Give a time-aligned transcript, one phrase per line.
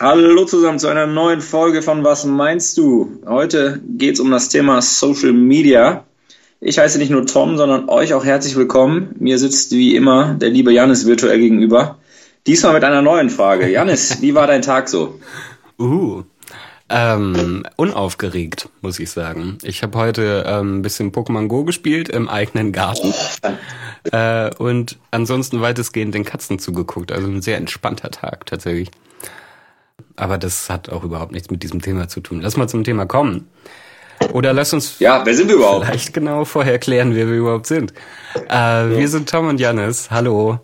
[0.00, 3.20] Hallo zusammen zu einer neuen Folge von Was meinst du?
[3.26, 6.04] Heute geht es um das Thema Social Media.
[6.60, 9.16] Ich heiße nicht nur Tom, sondern euch auch herzlich willkommen.
[9.18, 11.98] Mir sitzt wie immer der liebe Janis virtuell gegenüber.
[12.46, 13.68] Diesmal mit einer neuen Frage.
[13.68, 15.18] Janis, wie war dein Tag so?
[15.80, 16.22] Uh,
[16.88, 19.58] ähm, unaufgeregt, muss ich sagen.
[19.64, 23.12] Ich habe heute ähm, ein bisschen Pokémon Go gespielt im eigenen Garten.
[24.12, 27.10] äh, und ansonsten weitestgehend den Katzen zugeguckt.
[27.10, 28.92] Also ein sehr entspannter Tag tatsächlich.
[30.16, 32.40] Aber das hat auch überhaupt nichts mit diesem Thema zu tun.
[32.40, 33.48] Lass mal zum Thema kommen.
[34.32, 35.86] Oder lass uns ja, wer sind wir überhaupt?
[35.86, 37.92] vielleicht genau vorher klären, wer wir überhaupt sind.
[38.34, 38.90] Äh, ja.
[38.90, 40.10] Wir sind Tom und Janis.
[40.10, 40.58] Hallo.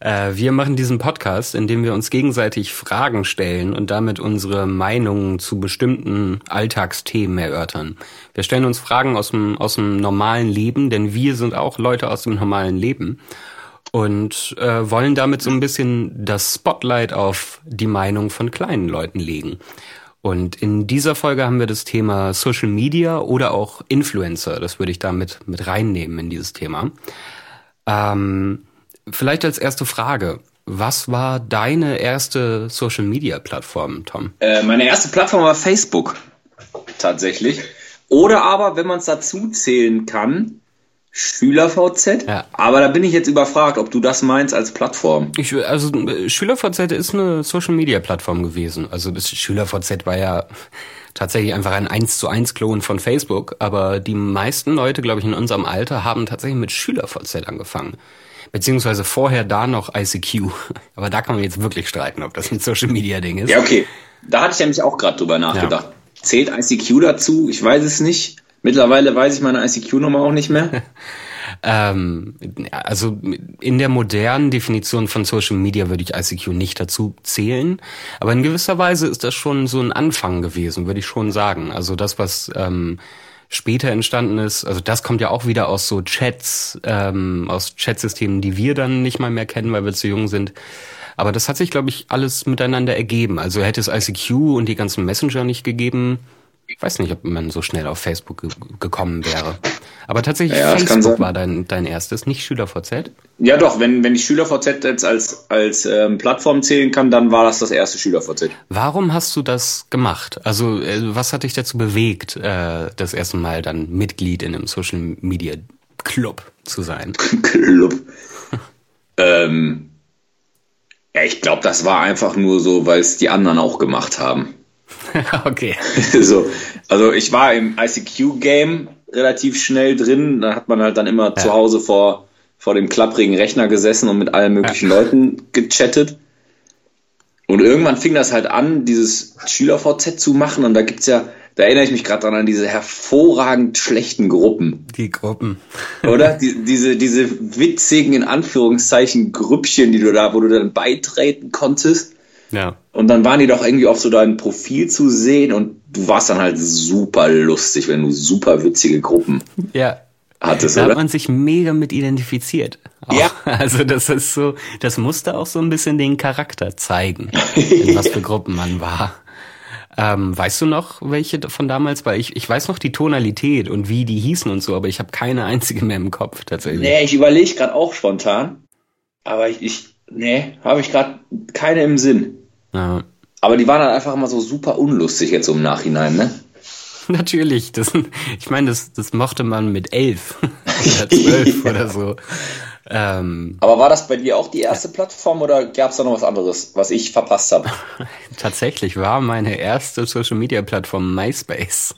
[0.00, 4.66] Äh, wir machen diesen Podcast, in dem wir uns gegenseitig Fragen stellen und damit unsere
[4.66, 7.96] Meinungen zu bestimmten Alltagsthemen erörtern.
[8.34, 12.10] Wir stellen uns Fragen aus dem, aus dem normalen Leben, denn wir sind auch Leute
[12.10, 13.20] aus dem normalen Leben
[13.94, 19.20] und äh, wollen damit so ein bisschen das Spotlight auf die Meinung von kleinen Leuten
[19.20, 19.60] legen.
[20.20, 24.58] Und in dieser Folge haben wir das Thema Social Media oder auch Influencer.
[24.58, 26.90] Das würde ich damit mit reinnehmen in dieses Thema.
[27.86, 28.64] Ähm,
[29.08, 30.40] vielleicht als erste Frage.
[30.66, 34.32] Was war deine erste Social Media Plattform, Tom?
[34.40, 36.16] Äh, meine erste Plattform war Facebook.
[36.98, 37.62] Tatsächlich.
[38.08, 40.62] Oder aber, wenn man es dazu zählen kann,
[41.16, 42.26] SchülerVZ.
[42.26, 42.44] Ja.
[42.52, 45.30] Aber da bin ich jetzt überfragt, ob du das meinst als Plattform.
[45.36, 45.92] Ich, also
[46.26, 48.88] SchülerVZ ist eine Social Media Plattform gewesen.
[48.90, 50.46] Also das SchülerVZ war ja
[51.14, 53.54] tatsächlich einfach ein 1 zu 1 Klon von Facebook.
[53.60, 57.96] Aber die meisten Leute, glaube ich, in unserem Alter haben tatsächlich mit SchülerVZ angefangen.
[58.50, 60.50] Beziehungsweise vorher da noch ICQ.
[60.96, 63.50] Aber da kann man jetzt wirklich streiten, ob das ein Social Media Ding ist.
[63.50, 63.86] Ja, okay.
[64.28, 65.84] Da hatte ich nämlich auch gerade drüber nachgedacht.
[65.84, 66.22] Ja.
[66.22, 67.48] Zählt ICQ dazu?
[67.48, 68.43] Ich weiß es nicht.
[68.64, 70.82] Mittlerweile weiß ich meine ICQ-Nummer auch nicht mehr.
[71.62, 72.34] ähm,
[72.70, 73.18] also
[73.60, 77.78] in der modernen Definition von Social Media würde ich ICQ nicht dazu zählen.
[78.20, 81.72] Aber in gewisser Weise ist das schon so ein Anfang gewesen, würde ich schon sagen.
[81.72, 83.00] Also das, was ähm,
[83.50, 88.40] später entstanden ist, also das kommt ja auch wieder aus so Chats, ähm, aus Chatsystemen,
[88.40, 90.54] die wir dann nicht mal mehr kennen, weil wir zu jung sind.
[91.18, 93.38] Aber das hat sich, glaube ich, alles miteinander ergeben.
[93.38, 96.18] Also hätte es ICQ und die ganzen Messenger nicht gegeben,
[96.66, 99.58] ich weiß nicht, ob man so schnell auf Facebook ge gekommen wäre.
[100.06, 103.10] Aber tatsächlich ja, Facebook war dein, dein erstes, nicht SchülerVZ?
[103.38, 107.44] Ja doch, wenn, wenn ich SchülerVZ jetzt als, als ähm, Plattform zählen kann, dann war
[107.44, 108.50] das das erste SchülerVZ.
[108.68, 110.40] Warum hast du das gemacht?
[110.44, 114.66] Also äh, was hat dich dazu bewegt, äh, das erste Mal dann Mitglied in einem
[114.66, 115.54] Social Media
[116.02, 117.12] Club zu sein?
[117.42, 117.94] Club.
[119.16, 119.90] ähm,
[121.14, 124.54] ja, ich glaube, das war einfach nur so, weil es die anderen auch gemacht haben.
[125.44, 125.76] okay.
[126.20, 126.46] so,
[126.88, 130.40] also ich war im ICQ-Game relativ schnell drin.
[130.40, 131.34] Da hat man halt dann immer ja.
[131.36, 132.28] zu Hause vor,
[132.58, 134.96] vor dem klapprigen Rechner gesessen und mit allen möglichen ja.
[134.96, 136.16] Leuten gechattet.
[137.46, 140.64] Und irgendwann fing das halt an, dieses Schüler-VZ zu machen.
[140.64, 144.86] Und da gibt's ja, da erinnere ich mich gerade dran an diese hervorragend schlechten Gruppen.
[144.96, 145.58] Die Gruppen.
[146.02, 146.38] Oder?
[146.38, 152.13] Die, diese, diese witzigen, in Anführungszeichen, Grüppchen, die du da, wo du dann beitreten konntest.
[152.54, 152.76] Ja.
[152.92, 156.30] Und dann waren die doch irgendwie auf so deinem Profil zu sehen und du warst
[156.30, 159.42] dann halt super lustig, wenn du super witzige Gruppen
[159.72, 159.98] ja.
[160.40, 160.90] hattest, da oder?
[160.90, 162.78] hat man sich mega mit identifiziert.
[163.06, 163.14] Auch.
[163.14, 163.30] Ja.
[163.44, 168.08] Also das ist so, das musste auch so ein bisschen den Charakter zeigen, in was
[168.08, 169.14] für Gruppen man war.
[169.96, 172.04] Ähm, weißt du noch welche von damals?
[172.04, 174.98] Weil ich, ich weiß noch die Tonalität und wie die hießen und so, aber ich
[174.98, 176.82] habe keine einzige mehr im Kopf tatsächlich.
[176.82, 178.64] Nee, ich überlege gerade auch spontan.
[179.22, 181.20] Aber ich, ich nee, habe ich gerade
[181.52, 182.38] keine im Sinn.
[182.74, 183.04] Ja.
[183.40, 186.30] Aber die waren dann einfach immer so super unlustig jetzt im Nachhinein, ne?
[187.08, 187.92] Natürlich, das,
[188.38, 191.70] ich meine, das, das mochte man mit elf oder zwölf ja.
[191.70, 192.16] oder so.
[192.88, 196.12] Ähm, Aber war das bei dir auch die erste Plattform oder gab es da noch
[196.12, 197.70] was anderes, was ich verpasst habe?
[198.36, 201.94] Tatsächlich war meine erste Social Media Plattform MySpace,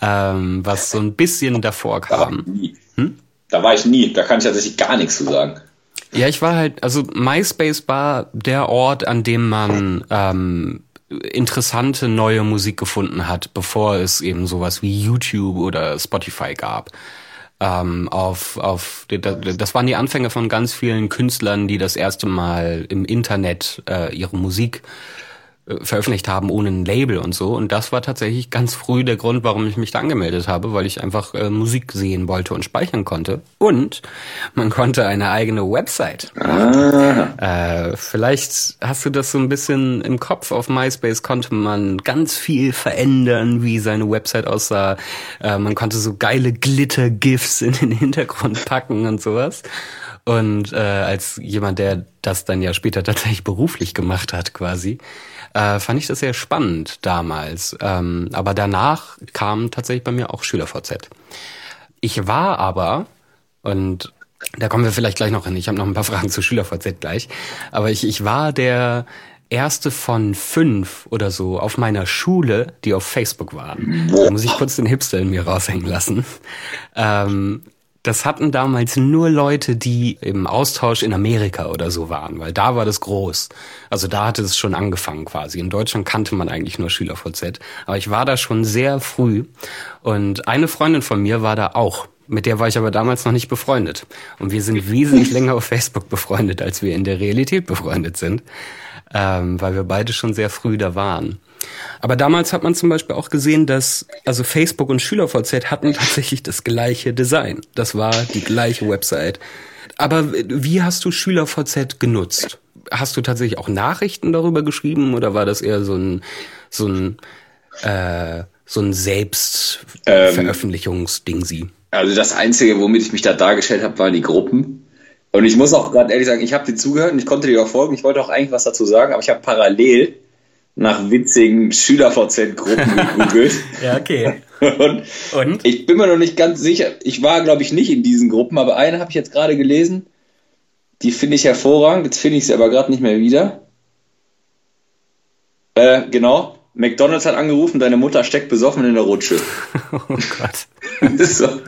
[0.00, 2.18] ähm, was so ein bisschen davor kam.
[2.18, 3.18] Da war, hm?
[3.48, 5.60] da war ich nie, da kann ich tatsächlich gar nichts zu sagen.
[6.14, 12.42] Ja, ich war halt, also MySpace war der Ort, an dem man ähm, interessante neue
[12.42, 16.90] Musik gefunden hat, bevor es eben sowas wie YouTube oder Spotify gab.
[17.60, 22.86] Ähm, auf, auf, das waren die Anfänge von ganz vielen Künstlern, die das erste Mal
[22.88, 24.88] im Internet äh, ihre Musik äh,
[25.64, 27.54] veröffentlicht haben ohne ein Label und so.
[27.54, 30.86] Und das war tatsächlich ganz früh der Grund, warum ich mich da angemeldet habe, weil
[30.86, 33.42] ich einfach äh, Musik sehen wollte und speichern konnte.
[33.58, 34.02] Und
[34.54, 36.32] man konnte eine eigene Website.
[36.40, 37.90] Ah.
[37.90, 40.50] Äh, vielleicht hast du das so ein bisschen im Kopf.
[40.50, 44.96] Auf MySpace konnte man ganz viel verändern, wie seine Website aussah.
[45.40, 49.62] Äh, man konnte so geile Glitter-GIFs in den Hintergrund packen und sowas.
[50.24, 54.98] Und äh, als jemand, der das dann ja später tatsächlich beruflich gemacht hat, quasi,
[55.54, 57.76] äh, fand ich das sehr spannend damals.
[57.80, 61.08] Ähm, aber danach kam tatsächlich bei mir auch SchülerVZ.
[62.00, 63.06] Ich war aber,
[63.62, 64.12] und
[64.58, 67.00] da kommen wir vielleicht gleich noch hin, ich habe noch ein paar Fragen zu SchülerVZ
[67.00, 67.28] gleich,
[67.70, 69.06] aber ich, ich war der
[69.50, 74.10] erste von fünf oder so auf meiner Schule, die auf Facebook waren.
[74.10, 76.24] Da muss ich kurz den Hipster in mir raushängen lassen.
[76.96, 77.62] Ähm,
[78.02, 82.74] das hatten damals nur Leute, die im Austausch in Amerika oder so waren, weil da
[82.74, 83.48] war das groß.
[83.90, 85.60] Also da hatte es schon angefangen quasi.
[85.60, 87.60] In Deutschland kannte man eigentlich nur SchülerVZ.
[87.86, 89.44] Aber ich war da schon sehr früh
[90.02, 92.08] und eine Freundin von mir war da auch.
[92.26, 94.06] Mit der war ich aber damals noch nicht befreundet.
[94.38, 98.42] Und wir sind wesentlich länger auf Facebook befreundet, als wir in der Realität befreundet sind,
[99.14, 101.38] ähm, weil wir beide schon sehr früh da waren.
[102.00, 106.42] Aber damals hat man zum Beispiel auch gesehen, dass also Facebook und SchülerVZ hatten tatsächlich
[106.42, 107.60] das gleiche Design.
[107.74, 109.38] Das war die gleiche Website.
[109.98, 112.58] Aber wie hast du SchülerVZ genutzt?
[112.90, 116.22] Hast du tatsächlich auch Nachrichten darüber geschrieben oder war das eher so ein
[116.70, 117.18] so ein
[117.82, 121.68] äh, so ein Selbstveröffentlichungsding ähm, sie?
[121.90, 124.86] Also das Einzige, womit ich mich da dargestellt habe, waren die Gruppen.
[125.30, 127.62] Und ich muss auch gerade ehrlich sagen, ich habe dir zugehört und ich konnte dir
[127.62, 127.94] auch folgen.
[127.94, 130.16] Ich wollte auch eigentlich was dazu sagen, aber ich habe parallel
[130.74, 133.52] nach witzigen Schüler-VZ-Gruppen gegoogelt.
[133.82, 134.42] ja, okay.
[134.60, 135.02] Und,
[135.32, 136.92] und, ich bin mir noch nicht ganz sicher.
[137.02, 140.06] Ich war, glaube ich, nicht in diesen Gruppen, aber eine habe ich jetzt gerade gelesen.
[141.02, 142.06] Die finde ich hervorragend.
[142.06, 143.66] Jetzt finde ich sie aber gerade nicht mehr wieder.
[145.74, 146.58] Äh, genau.
[146.74, 149.36] McDonalds hat angerufen, deine Mutter steckt besoffen in der Rutsche.
[149.92, 151.18] oh Gott.
[151.18, 151.60] so.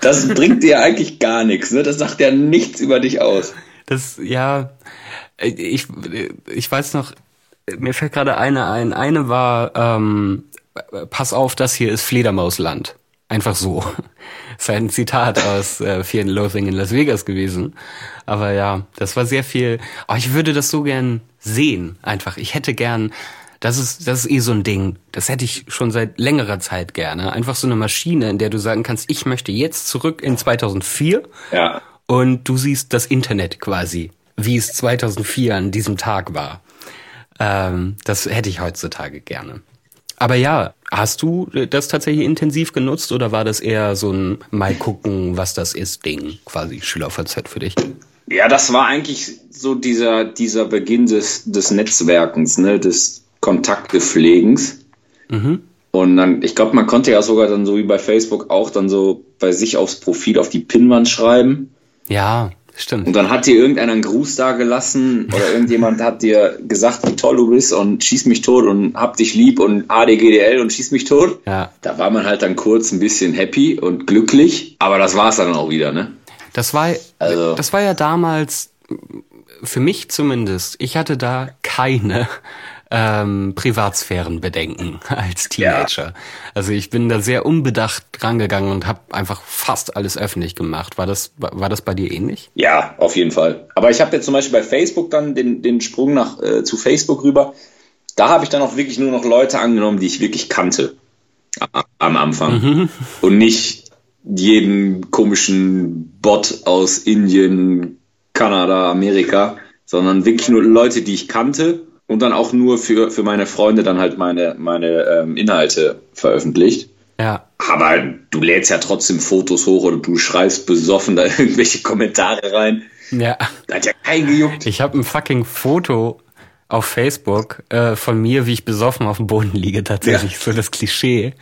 [0.00, 1.82] Das bringt dir eigentlich gar nichts, ne?
[1.82, 3.54] Das sagt ja nichts über dich aus.
[3.86, 4.70] Das, ja,
[5.38, 5.86] ich,
[6.52, 7.12] ich weiß noch,
[7.78, 8.92] mir fällt gerade eine ein.
[8.92, 10.44] Eine war, ähm,
[11.10, 12.96] pass auf, das hier ist Fledermausland.
[13.28, 13.82] Einfach so.
[14.58, 17.74] Das ist ein Zitat aus äh, Fear and Loathing in Las Vegas gewesen.
[18.26, 19.78] Aber ja, das war sehr viel.
[20.06, 21.96] Oh, ich würde das so gern sehen.
[22.02, 22.36] Einfach.
[22.36, 23.12] Ich hätte gern.
[23.60, 24.96] Das ist, das ist eh so ein Ding.
[25.12, 27.32] Das hätte ich schon seit längerer Zeit gerne.
[27.32, 31.22] Einfach so eine Maschine, in der du sagen kannst, ich möchte jetzt zurück in 2004.
[31.52, 31.80] Ja.
[32.06, 36.60] Und du siehst das Internet quasi, wie es 2004 an diesem Tag war.
[37.42, 39.62] Ähm, das hätte ich heutzutage gerne.
[40.16, 44.74] Aber ja, hast du das tatsächlich intensiv genutzt oder war das eher so ein mal
[44.74, 47.74] gucken, was das ist Ding, quasi SchülerVZ für dich?
[48.28, 54.78] Ja, das war eigentlich so dieser, dieser Beginn des, des Netzwerkens, ne, des Kontaktepflegens.
[55.28, 55.62] Mhm.
[55.90, 58.88] Und dann, ich glaube, man konnte ja sogar dann so wie bei Facebook auch dann
[58.88, 61.74] so bei sich aufs Profil auf die Pinnwand schreiben.
[62.08, 62.52] Ja.
[62.74, 63.06] Stimmt.
[63.06, 67.16] Und dann hat dir irgendeiner einen Gruß da gelassen oder irgendjemand hat dir gesagt, wie
[67.16, 70.90] toll du bist und schieß mich tot und hab dich lieb und ADGDL und schieß
[70.90, 71.40] mich tot.
[71.46, 71.70] Ja.
[71.82, 75.54] Da war man halt dann kurz ein bisschen happy und glücklich, aber das war's dann
[75.54, 76.12] auch wieder, ne?
[76.54, 77.54] Das war, also.
[77.54, 78.70] das war ja damals,
[79.62, 82.28] für mich zumindest, ich hatte da keine
[82.92, 86.08] ähm, Privatsphärenbedenken als Teenager.
[86.08, 86.14] Ja.
[86.54, 90.98] Also ich bin da sehr unbedacht rangegangen und habe einfach fast alles öffentlich gemacht.
[90.98, 92.50] War das, war das bei dir ähnlich?
[92.54, 93.66] Ja, auf jeden Fall.
[93.74, 96.76] Aber ich habe jetzt zum Beispiel bei Facebook dann den, den Sprung nach äh, zu
[96.76, 97.54] Facebook rüber.
[98.14, 100.94] Da habe ich dann auch wirklich nur noch Leute angenommen, die ich wirklich kannte
[101.98, 102.60] am Anfang.
[102.60, 102.88] Mhm.
[103.22, 103.90] Und nicht
[104.22, 107.98] jeden komischen Bot aus Indien,
[108.34, 109.56] Kanada, Amerika,
[109.86, 113.82] sondern wirklich nur Leute, die ich kannte und dann auch nur für, für meine Freunde
[113.82, 116.90] dann halt meine, meine ähm, Inhalte veröffentlicht.
[117.18, 117.46] Ja.
[117.58, 122.82] Aber du lädst ja trotzdem Fotos hoch oder du schreibst besoffen da irgendwelche Kommentare rein.
[123.10, 123.36] Ja.
[123.66, 124.66] Da hat ja kein gejuckt.
[124.66, 126.20] Ich habe ein fucking Foto
[126.68, 130.38] auf Facebook äh, von mir, wie ich besoffen auf dem Boden liege, tatsächlich ja.
[130.40, 131.34] so das Klischee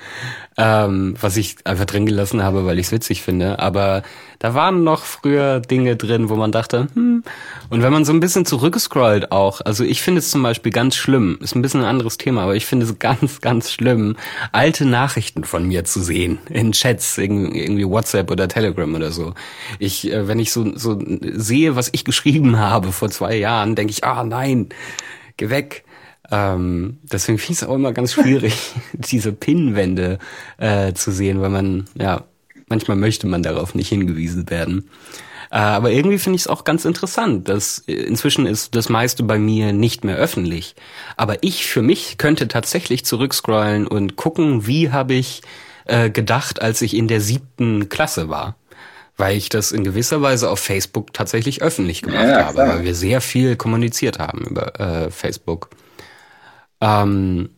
[0.56, 3.58] ähm, was ich einfach drin gelassen habe, weil ich es witzig finde.
[3.60, 4.02] Aber
[4.38, 7.22] da waren noch früher Dinge drin, wo man dachte, hm.
[7.68, 10.96] Und wenn man so ein bisschen zurückscrollt auch, also ich finde es zum Beispiel ganz
[10.96, 14.16] schlimm, ist ein bisschen ein anderes Thema, aber ich finde es ganz, ganz schlimm,
[14.52, 19.34] alte Nachrichten von mir zu sehen in Chats, irgendwie WhatsApp oder Telegram oder so.
[19.78, 23.92] Ich, äh, wenn ich so, so sehe, was ich geschrieben habe vor zwei Jahren, denke
[23.92, 24.68] ich, ah nein,
[25.36, 25.84] geh weg.
[26.30, 28.54] Ähm, deswegen finde ich es auch immer ganz schwierig,
[28.92, 30.18] diese Pinnwände
[30.58, 32.24] äh, zu sehen, weil man, ja,
[32.68, 34.88] manchmal möchte man darauf nicht hingewiesen werden.
[35.50, 39.24] Äh, aber irgendwie finde ich es auch ganz interessant, dass äh, inzwischen ist das meiste
[39.24, 40.76] bei mir nicht mehr öffentlich.
[41.16, 45.42] Aber ich für mich könnte tatsächlich zurückscrollen und gucken, wie habe ich
[45.86, 48.56] äh, gedacht, als ich in der siebten Klasse war
[49.16, 52.94] weil ich das in gewisser Weise auf Facebook tatsächlich öffentlich gemacht ja, habe, weil wir
[52.94, 55.68] sehr viel kommuniziert haben über äh, Facebook.
[56.80, 57.50] Ähm,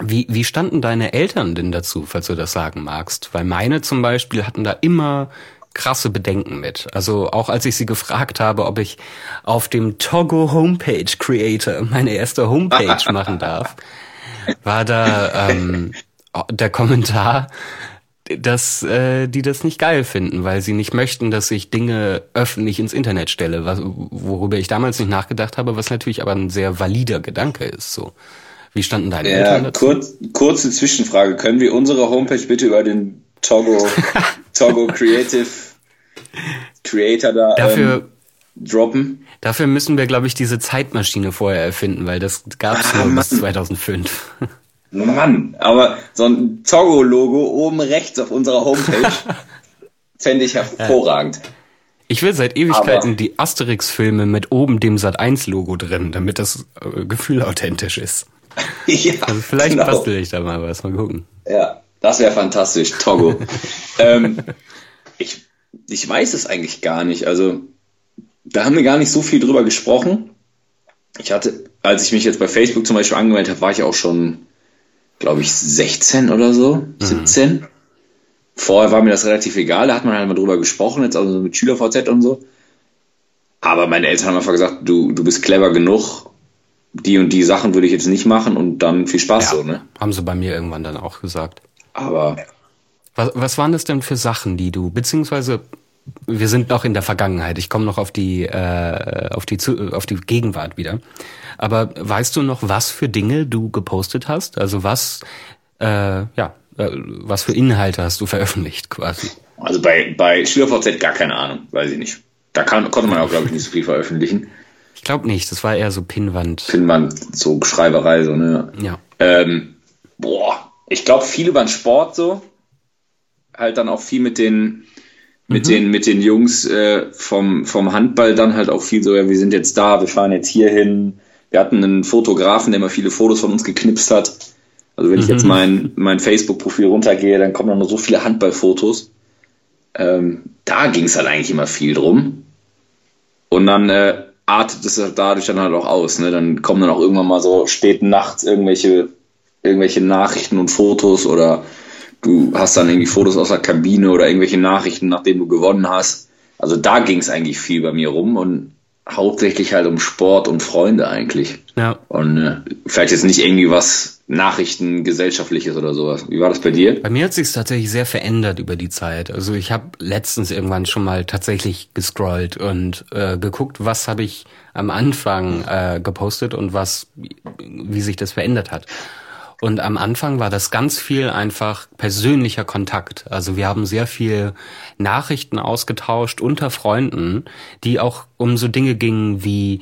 [0.00, 3.30] wie, wie standen deine Eltern denn dazu, falls du das sagen magst?
[3.32, 5.30] Weil meine zum Beispiel hatten da immer
[5.74, 6.88] krasse Bedenken mit.
[6.92, 8.98] Also auch als ich sie gefragt habe, ob ich
[9.44, 13.76] auf dem Togo Homepage Creator meine erste Homepage machen darf,
[14.64, 15.92] war da ähm,
[16.50, 17.48] der Kommentar,
[18.24, 22.78] dass äh, die das nicht geil finden, weil sie nicht möchten, dass ich Dinge öffentlich
[22.78, 26.78] ins Internet stelle, was, worüber ich damals nicht nachgedacht habe, was natürlich aber ein sehr
[26.78, 27.94] valider Gedanke ist.
[27.94, 28.12] So,
[28.74, 29.86] wie standen deine ja, Eltern dazu?
[29.86, 33.86] Kurz, kurze Zwischenfrage: Können wir unsere Homepage bitte über den Togo
[34.54, 35.46] Togo Creative
[36.84, 38.02] Creator da Dafür, ähm,
[38.56, 39.26] droppen?
[39.40, 43.14] dafür müssen wir, glaube ich, diese Zeitmaschine vorher erfinden, weil das gab es Ah, nur
[43.16, 43.40] bis Mann.
[43.40, 44.34] 2005.
[44.90, 49.12] Mann, aber so ein Togo-Logo oben rechts auf unserer Homepage
[50.18, 51.40] fände ich hervorragend.
[52.10, 57.04] Ich will seit Ewigkeiten Aber- die Asterix-Filme mit oben dem Sat1-Logo drin, damit das äh,
[57.04, 58.26] Gefühl authentisch ist.
[58.86, 59.86] ja, Also vielleicht genau.
[59.86, 61.26] bastel ich da mal was, mal gucken.
[61.46, 63.40] Ja, das wäre fantastisch, Togo.
[63.98, 64.38] ähm,
[65.18, 65.44] ich,
[65.88, 67.26] ich weiß es eigentlich gar nicht.
[67.26, 67.60] Also,
[68.44, 70.30] da haben wir gar nicht so viel drüber gesprochen.
[71.18, 73.94] Ich hatte, als ich mich jetzt bei Facebook zum Beispiel angemeldet habe, war ich auch
[73.94, 74.46] schon,
[75.18, 77.66] glaube ich, 16 oder so, 17.
[78.54, 81.40] Vorher war mir das relativ egal, da hat man halt mal drüber gesprochen, jetzt also
[81.40, 82.44] mit SchülerVZ und so.
[83.60, 86.30] Aber meine Eltern haben einfach gesagt, du, du bist clever genug,
[86.92, 89.82] die und die Sachen würde ich jetzt nicht machen und dann viel Spaß so, ne?
[90.00, 91.60] Haben sie bei mir irgendwann dann auch gesagt.
[91.92, 92.36] Aber
[93.14, 95.60] Was, was waren das denn für Sachen, die du, beziehungsweise
[96.26, 99.92] wir sind noch in der Vergangenheit, ich komme noch auf die, äh, auf, die, Zu-
[99.92, 101.00] auf die Gegenwart wieder.
[101.58, 104.56] Aber weißt du noch, was für Dinge du gepostet hast?
[104.56, 105.20] Also was,
[105.80, 109.28] äh, ja, äh, was für Inhalte hast du veröffentlicht quasi?
[109.58, 112.20] Also bei, bei SchülerVZ gar keine Ahnung, weiß ich nicht.
[112.54, 114.46] Da kann, konnte man auch, glaube ich, nicht so viel veröffentlichen.
[114.98, 116.76] Ich glaube nicht, das war eher so Pinnwand.
[116.76, 118.72] Man so Schreiberei, so, ne?
[118.82, 118.98] Ja.
[119.20, 119.76] Ähm,
[120.18, 122.42] boah, ich glaube viel über den Sport so.
[123.56, 124.86] Halt dann auch viel mit den,
[125.46, 129.28] mit den, mit den Jungs äh, vom, vom Handball dann halt auch viel so, ja,
[129.28, 131.20] wir sind jetzt da, wir fahren jetzt hier hin.
[131.50, 134.32] Wir hatten einen Fotografen, der immer viele Fotos von uns geknipst hat.
[134.96, 139.12] Also wenn ich jetzt mein, mein Facebook-Profil runtergehe, dann kommen nur so viele Handballfotos.
[139.94, 142.42] Ähm, da ging es halt eigentlich immer viel drum.
[143.48, 146.18] Und dann äh, artet es halt dadurch dann halt auch aus.
[146.18, 146.30] Ne?
[146.30, 149.08] Dann kommen dann auch irgendwann mal so spät nachts irgendwelche,
[149.62, 151.64] irgendwelche Nachrichten und Fotos oder
[152.22, 156.28] du hast dann irgendwie Fotos aus der Kabine oder irgendwelche Nachrichten, nachdem du gewonnen hast.
[156.58, 158.72] Also da ging es eigentlich viel bei mir rum und
[159.08, 161.58] hauptsächlich halt um Sport und Freunde eigentlich.
[161.76, 161.98] Ja.
[162.08, 166.26] Und äh, vielleicht jetzt nicht irgendwie was Nachrichten gesellschaftliches oder sowas.
[166.28, 167.02] Wie war das bei dir?
[167.02, 169.30] Bei mir hat sich tatsächlich sehr verändert über die Zeit.
[169.30, 174.44] Also ich habe letztens irgendwann schon mal tatsächlich gescrollt und äh, geguckt, was habe ich
[174.74, 178.84] am Anfang äh, gepostet und was, wie sich das verändert hat.
[179.62, 183.24] Und am Anfang war das ganz viel einfach persönlicher Kontakt.
[183.30, 184.52] Also wir haben sehr viel
[184.98, 187.46] Nachrichten ausgetauscht unter Freunden,
[187.82, 189.80] die auch um so Dinge gingen wie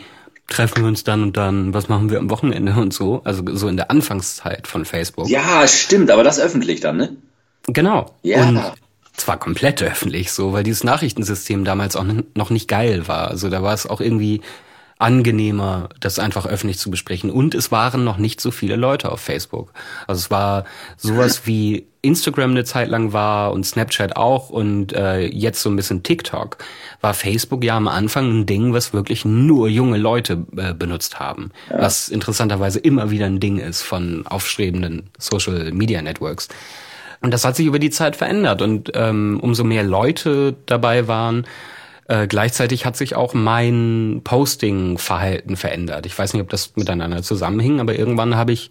[0.48, 3.20] treffen wir uns dann und dann, was machen wir am Wochenende und so.
[3.24, 5.28] Also so in der Anfangszeit von Facebook.
[5.28, 7.16] Ja, stimmt, aber das öffentlich dann, ne?
[7.66, 8.14] Genau.
[8.22, 8.48] Ja.
[8.48, 8.62] Und
[9.16, 13.28] zwar komplett öffentlich so, weil dieses Nachrichtensystem damals auch noch nicht geil war.
[13.28, 14.42] Also da war es auch irgendwie
[14.98, 17.30] angenehmer, das einfach öffentlich zu besprechen.
[17.30, 19.72] Und es waren noch nicht so viele Leute auf Facebook.
[20.06, 20.64] Also es war
[20.96, 25.76] sowas wie Instagram eine Zeit lang war und Snapchat auch und äh, jetzt so ein
[25.76, 26.56] bisschen TikTok,
[27.00, 31.50] war Facebook ja am Anfang ein Ding, was wirklich nur junge Leute äh, benutzt haben.
[31.68, 36.48] Was interessanterweise immer wieder ein Ding ist von aufstrebenden Social Media Networks.
[37.20, 38.62] Und das hat sich über die Zeit verändert.
[38.62, 41.44] Und ähm, umso mehr Leute dabei waren,
[42.08, 46.06] äh, gleichzeitig hat sich auch mein Posting-Verhalten verändert.
[46.06, 48.70] Ich weiß nicht, ob das miteinander zusammenhing, aber irgendwann habe ich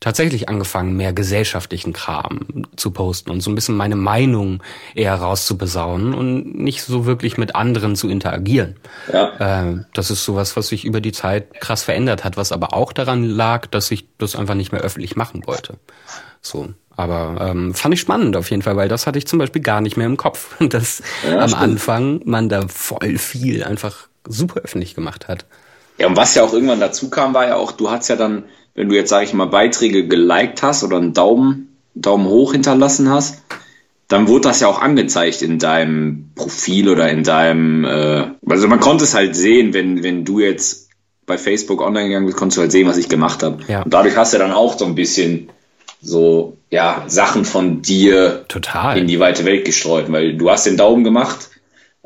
[0.00, 4.62] tatsächlich angefangen, mehr gesellschaftlichen Kram zu posten und so ein bisschen meine Meinung
[4.94, 8.76] eher rauszuposaunen und nicht so wirklich mit anderen zu interagieren.
[9.12, 9.62] Ja.
[9.62, 12.92] Äh, das ist sowas, was sich über die Zeit krass verändert hat, was aber auch
[12.92, 15.78] daran lag, dass ich das einfach nicht mehr öffentlich machen wollte.
[16.40, 16.68] So.
[16.96, 19.80] Aber ähm, fand ich spannend auf jeden Fall, weil das hatte ich zum Beispiel gar
[19.80, 21.62] nicht mehr im Kopf, dass Ja, am stimmt.
[21.62, 25.44] Anfang man da voll viel einfach super öffentlich gemacht hat.
[25.98, 28.44] Ja, und was ja auch irgendwann dazu kam, war ja auch, du hast ja dann,
[28.74, 33.08] wenn du jetzt, sage ich mal, Beiträge geliked hast oder einen Daumen, Daumen hoch hinterlassen
[33.10, 33.42] hast,
[34.08, 38.80] dann wurde das ja auch angezeigt in deinem Profil oder in deinem, äh, also man
[38.80, 40.90] konnte es halt sehen, wenn, wenn du jetzt
[41.26, 43.62] bei Facebook online gegangen bist, konntest du halt sehen, was ich gemacht habe.
[43.66, 43.82] Ja.
[43.82, 45.48] Und dadurch hast du dann auch so ein bisschen
[46.02, 48.98] so, ja, Sachen von dir Total.
[48.98, 51.50] in die weite Welt gestreut, weil du hast den Daumen gemacht,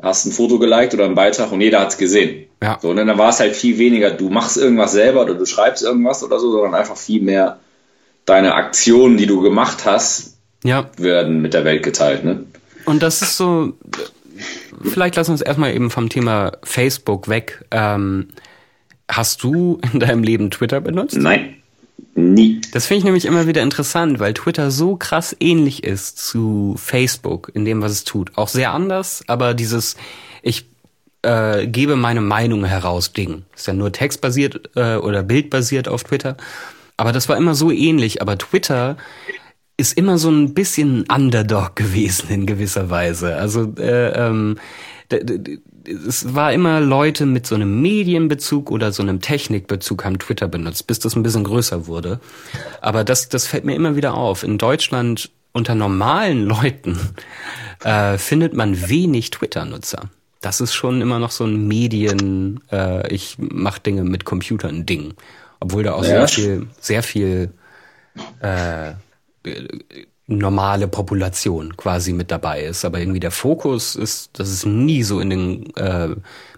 [0.01, 2.47] hast ein Foto geliked oder einen Beitrag und jeder hat's gesehen.
[2.61, 2.77] Ja.
[2.81, 5.83] So, und dann war es halt viel weniger, du machst irgendwas selber oder du schreibst
[5.83, 7.59] irgendwas oder so, sondern einfach viel mehr
[8.25, 12.45] deine Aktionen, die du gemacht hast, Ja, werden mit der Welt geteilt, ne?
[12.85, 13.73] Und das ist so,
[14.83, 17.65] vielleicht lassen wir uns erstmal eben vom Thema Facebook weg.
[17.71, 18.29] Ähm,
[19.09, 21.17] hast du in deinem Leben Twitter benutzt?
[21.17, 21.60] Nein.
[22.13, 22.61] Nie.
[22.73, 27.51] Das finde ich nämlich immer wieder interessant, weil Twitter so krass ähnlich ist zu Facebook
[27.53, 28.37] in dem, was es tut.
[28.37, 29.95] Auch sehr anders, aber dieses,
[30.41, 30.65] ich
[31.21, 33.43] äh, gebe meine Meinung heraus Ding.
[33.55, 36.37] Ist ja nur textbasiert äh, oder bildbasiert auf Twitter.
[36.97, 38.21] Aber das war immer so ähnlich.
[38.21, 38.97] Aber Twitter
[39.77, 43.37] ist immer so ein bisschen Underdog gewesen in gewisser Weise.
[43.37, 44.57] Also äh, ähm,
[45.11, 50.87] es war immer Leute mit so einem Medienbezug oder so einem Technikbezug haben Twitter benutzt,
[50.87, 52.19] bis das ein bisschen größer wurde.
[52.81, 54.43] Aber das, das fällt mir immer wieder auf.
[54.43, 56.99] In Deutschland unter normalen Leuten
[57.83, 60.09] äh, findet man wenig Twitter-Nutzer.
[60.39, 65.13] Das ist schon immer noch so ein Medien, äh, ich mache Dinge mit Computern Ding.
[65.59, 66.25] Obwohl da auch ja.
[66.25, 67.53] sehr viel, sehr viel
[68.41, 68.93] äh,
[70.27, 72.85] normale Population quasi mit dabei ist.
[72.85, 76.09] Aber irgendwie der Fokus ist, das ist nie so in den äh,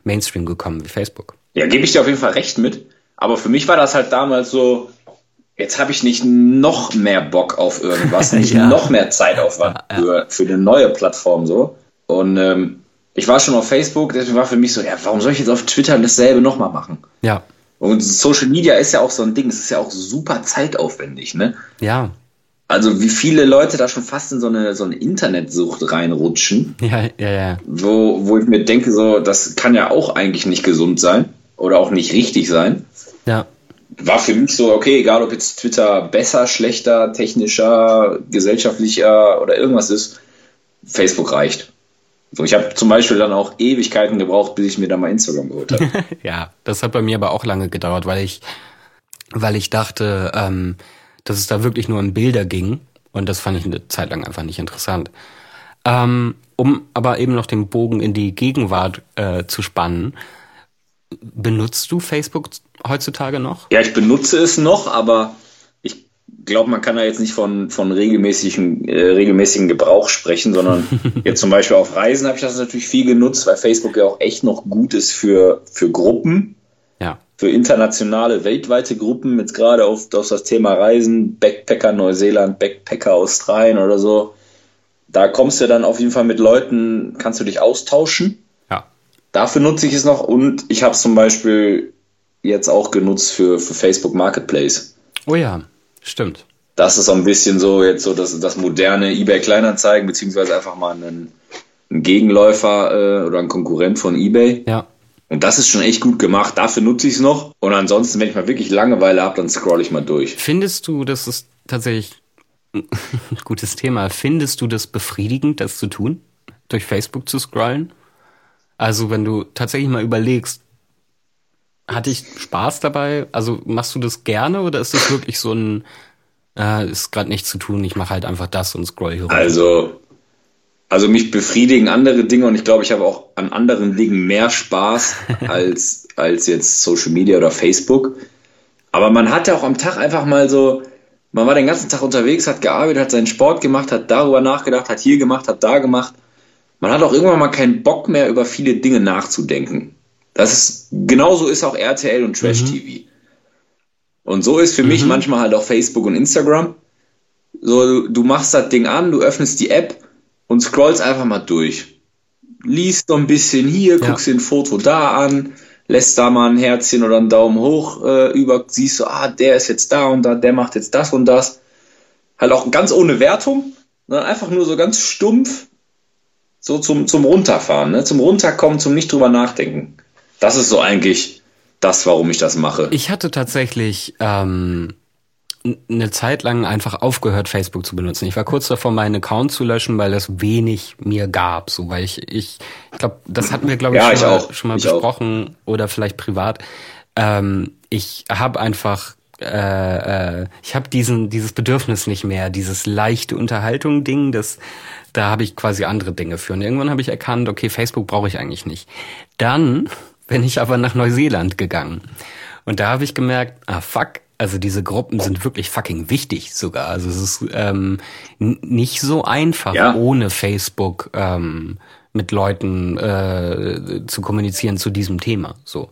[0.04, 1.36] Mainstream gekommen wie Facebook.
[1.54, 2.86] Ja, gebe ich dir auf jeden Fall recht mit.
[3.18, 4.90] Aber für mich war das halt damals so,
[5.56, 8.68] jetzt habe ich nicht noch mehr Bock auf irgendwas, nicht ja.
[8.68, 10.02] noch mehr Zeitaufwand ja, ja.
[10.02, 11.78] Für, für eine neue Plattform so.
[12.08, 15.32] Und ähm, ich war schon auf Facebook, deswegen war für mich so, ja, warum soll
[15.32, 16.98] ich jetzt auf Twitter dasselbe nochmal machen?
[17.22, 17.44] Ja.
[17.80, 21.36] Und Social Media ist ja auch so ein Ding, es ist ja auch super zeitaufwendig,
[21.36, 21.56] ne?
[21.80, 22.12] Ja.
[22.68, 26.76] Also wie viele Leute da schon fast in so eine, so eine Internetsucht reinrutschen.
[26.82, 27.58] Ja, ja, ja.
[27.66, 31.78] Wo, wo ich mir denke, so, das kann ja auch eigentlich nicht gesund sein oder
[31.80, 32.86] auch nicht richtig sein.
[33.26, 33.46] Ja.
[33.98, 39.90] War für mich so, okay, egal ob jetzt Twitter besser, schlechter, technischer, gesellschaftlicher oder irgendwas
[39.92, 40.20] ist,
[40.84, 41.72] Facebook reicht.
[42.32, 45.50] So, ich habe zum Beispiel dann auch Ewigkeiten gebraucht, bis ich mir da mal Instagram
[45.50, 45.92] geholt habe.
[46.24, 48.42] ja, das hat bei mir aber auch lange gedauert, weil ich,
[49.32, 50.76] weil ich dachte, ähm,
[51.24, 52.82] dass es da wirklich nur um Bilder ging.
[53.12, 55.12] Und das fand ich eine Zeit lang einfach nicht interessant.
[55.86, 60.16] Ähm, um aber eben noch den Bogen in die Gegenwart äh, zu spannen,
[61.22, 62.50] benutzt du Facebook
[62.88, 63.70] heutzutage noch?
[63.72, 65.36] Ja, ich benutze es noch, aber
[65.82, 66.06] ich
[66.46, 70.88] glaube, man kann da jetzt nicht von, von regelmäßigen, äh, regelmäßigen Gebrauch sprechen, sondern
[71.24, 74.20] jetzt zum Beispiel auf Reisen habe ich das natürlich viel genutzt, weil Facebook ja auch
[74.20, 76.56] echt noch gut ist für, für Gruppen
[77.44, 83.80] für internationale, weltweite Gruppen, jetzt gerade auf, auf das Thema Reisen, Backpacker Neuseeland, Backpacker Australien
[83.80, 84.34] oder so,
[85.10, 88.42] da kommst du dann auf jeden Fall mit Leuten, kannst du dich austauschen.
[88.72, 88.86] Ja.
[89.34, 91.92] Dafür nutze ich es noch und ich habe es zum Beispiel
[92.44, 94.96] jetzt auch genutzt für, für Facebook Marketplace.
[95.26, 95.64] Oh ja,
[96.02, 96.46] stimmt.
[96.78, 100.78] Das ist so ein bisschen so jetzt so das, das moderne eBay Kleinanzeigen, beziehungsweise einfach
[100.78, 101.34] mal einen,
[101.90, 102.92] einen Gegenläufer
[103.24, 104.64] äh, oder ein Konkurrent von eBay.
[104.66, 104.88] Ja.
[105.34, 106.60] Und das ist schon echt gut gemacht.
[106.60, 107.56] Dafür nutze ich es noch.
[107.60, 110.36] Und ansonsten, wenn ich mal wirklich Langeweile habe, dann scroll ich mal durch.
[110.36, 112.22] Findest du, das ist tatsächlich
[112.76, 112.88] ein
[113.44, 116.22] gutes Thema, findest du das befriedigend, das zu tun?
[116.68, 117.94] Durch Facebook zu scrollen?
[118.78, 120.62] Also, wenn du tatsächlich mal überlegst,
[121.88, 123.26] hatte ich Spaß dabei?
[123.32, 125.84] Also, machst du das gerne oder ist das wirklich so ein,
[126.60, 129.32] äh, ist gerade nichts zu tun, ich mache halt einfach das und scroll hier rum?
[129.32, 130.00] Also,
[130.94, 134.52] also mich befriedigen andere Dinge und ich glaube, ich habe auch an anderen Dingen mehr
[134.52, 135.16] Spaß
[135.48, 138.18] als, als jetzt Social Media oder Facebook.
[138.92, 140.84] Aber man hat ja auch am Tag einfach mal so,
[141.32, 144.88] man war den ganzen Tag unterwegs, hat gearbeitet, hat seinen Sport gemacht, hat darüber nachgedacht,
[144.88, 146.14] hat hier gemacht, hat da gemacht.
[146.80, 149.96] Man hat auch irgendwann mal keinen Bock mehr über viele Dinge nachzudenken.
[150.36, 152.86] Das ist, genauso ist auch RTL und Trash TV.
[152.86, 153.04] Mhm.
[154.26, 154.90] Und so ist für mhm.
[154.90, 156.76] mich manchmal halt auch Facebook und Instagram.
[157.60, 160.03] So, du, du machst das Ding an, du öffnest die App
[160.48, 162.00] und scrollst einfach mal durch.
[162.64, 164.08] Liest so ein bisschen hier, ja.
[164.08, 165.54] guckst dir ein Foto da an,
[165.88, 169.56] lässt da mal ein Herzchen oder einen Daumen hoch äh, über, siehst du, ah, der
[169.56, 171.60] ist jetzt da und da, der macht jetzt das und das.
[172.38, 173.74] Halt auch ganz ohne Wertung,
[174.08, 175.68] sondern einfach nur so ganz stumpf,
[176.60, 178.04] so zum, zum Runterfahren, ne?
[178.04, 179.98] zum Runterkommen, zum nicht drüber nachdenken.
[180.40, 181.42] Das ist so eigentlich
[181.80, 182.88] das, warum ich das mache.
[182.92, 184.94] Ich hatte tatsächlich ähm,
[185.90, 188.26] eine Zeit lang einfach aufgehört, Facebook zu benutzen.
[188.26, 191.70] Ich war kurz davor, meinen Account zu löschen, weil es wenig mir gab.
[191.70, 192.60] So, weil ich, ich,
[192.92, 195.72] ich glaube, das hatten wir, glaube ich, ja, schon, ich mal, schon mal besprochen auch.
[195.72, 196.60] oder vielleicht privat.
[197.16, 203.36] Ähm, ich habe einfach äh, äh, ich habe diesen dieses Bedürfnis nicht mehr, dieses leichte
[203.36, 204.60] Unterhaltung Ding, das
[205.12, 206.54] da habe ich quasi andere Dinge für.
[206.54, 208.90] Und irgendwann habe ich erkannt, okay, Facebook brauche ich eigentlich nicht.
[209.38, 209.90] Dann
[210.28, 212.02] bin ich aber nach Neuseeland gegangen.
[212.66, 216.90] Und da habe ich gemerkt, ah fuck, also diese Gruppen sind wirklich fucking wichtig sogar.
[216.90, 218.00] Also es ist ähm,
[218.40, 219.96] nicht so einfach, ja.
[219.96, 221.78] ohne Facebook ähm,
[222.14, 225.56] mit Leuten äh, zu kommunizieren zu diesem Thema.
[225.66, 225.90] So.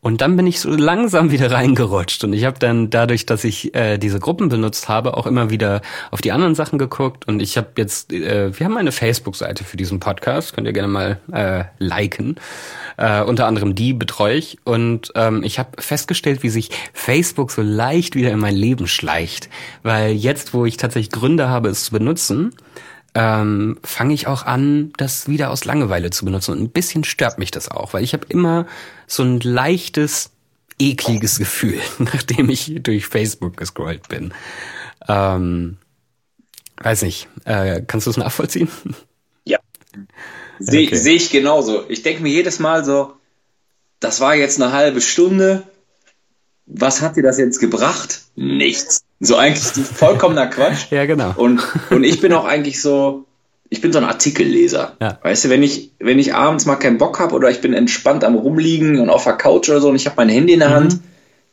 [0.00, 3.74] Und dann bin ich so langsam wieder reingerutscht und ich habe dann dadurch, dass ich
[3.74, 7.58] äh, diese Gruppen benutzt habe, auch immer wieder auf die anderen Sachen geguckt und ich
[7.58, 11.64] habe jetzt, äh, wir haben eine Facebook-Seite für diesen Podcast, könnt ihr gerne mal äh,
[11.78, 12.36] liken.
[12.96, 17.60] Äh, unter anderem die betreue ich und ähm, ich habe festgestellt, wie sich Facebook so
[17.62, 19.50] leicht wieder in mein Leben schleicht,
[19.82, 22.54] weil jetzt, wo ich tatsächlich Gründe habe, es zu benutzen,
[23.18, 26.52] ähm, fange ich auch an, das wieder aus Langeweile zu benutzen.
[26.52, 28.64] Und ein bisschen stört mich das auch, weil ich habe immer
[29.08, 30.30] so ein leichtes,
[30.78, 34.32] ekliges Gefühl, nachdem ich durch Facebook gescrollt bin.
[35.08, 35.78] Ähm,
[36.76, 38.68] weiß nicht, äh, kannst du es nachvollziehen?
[39.44, 39.58] Ja.
[40.60, 40.96] Sehe okay.
[40.96, 41.90] seh ich genauso.
[41.90, 43.14] Ich denke mir jedes Mal so,
[43.98, 45.64] das war jetzt eine halbe Stunde.
[46.70, 48.22] Was hat dir das jetzt gebracht?
[48.36, 49.02] Nichts.
[49.20, 50.90] So eigentlich vollkommener Quatsch.
[50.90, 51.32] ja, genau.
[51.36, 53.24] Und, und ich bin auch eigentlich so,
[53.70, 54.96] ich bin so ein Artikelleser.
[55.00, 55.18] Ja.
[55.22, 58.22] Weißt du, wenn ich, wenn ich abends mal keinen Bock habe oder ich bin entspannt
[58.22, 60.68] am Rumliegen und auf der Couch oder so und ich habe mein Handy in der
[60.68, 60.74] mhm.
[60.74, 61.00] Hand,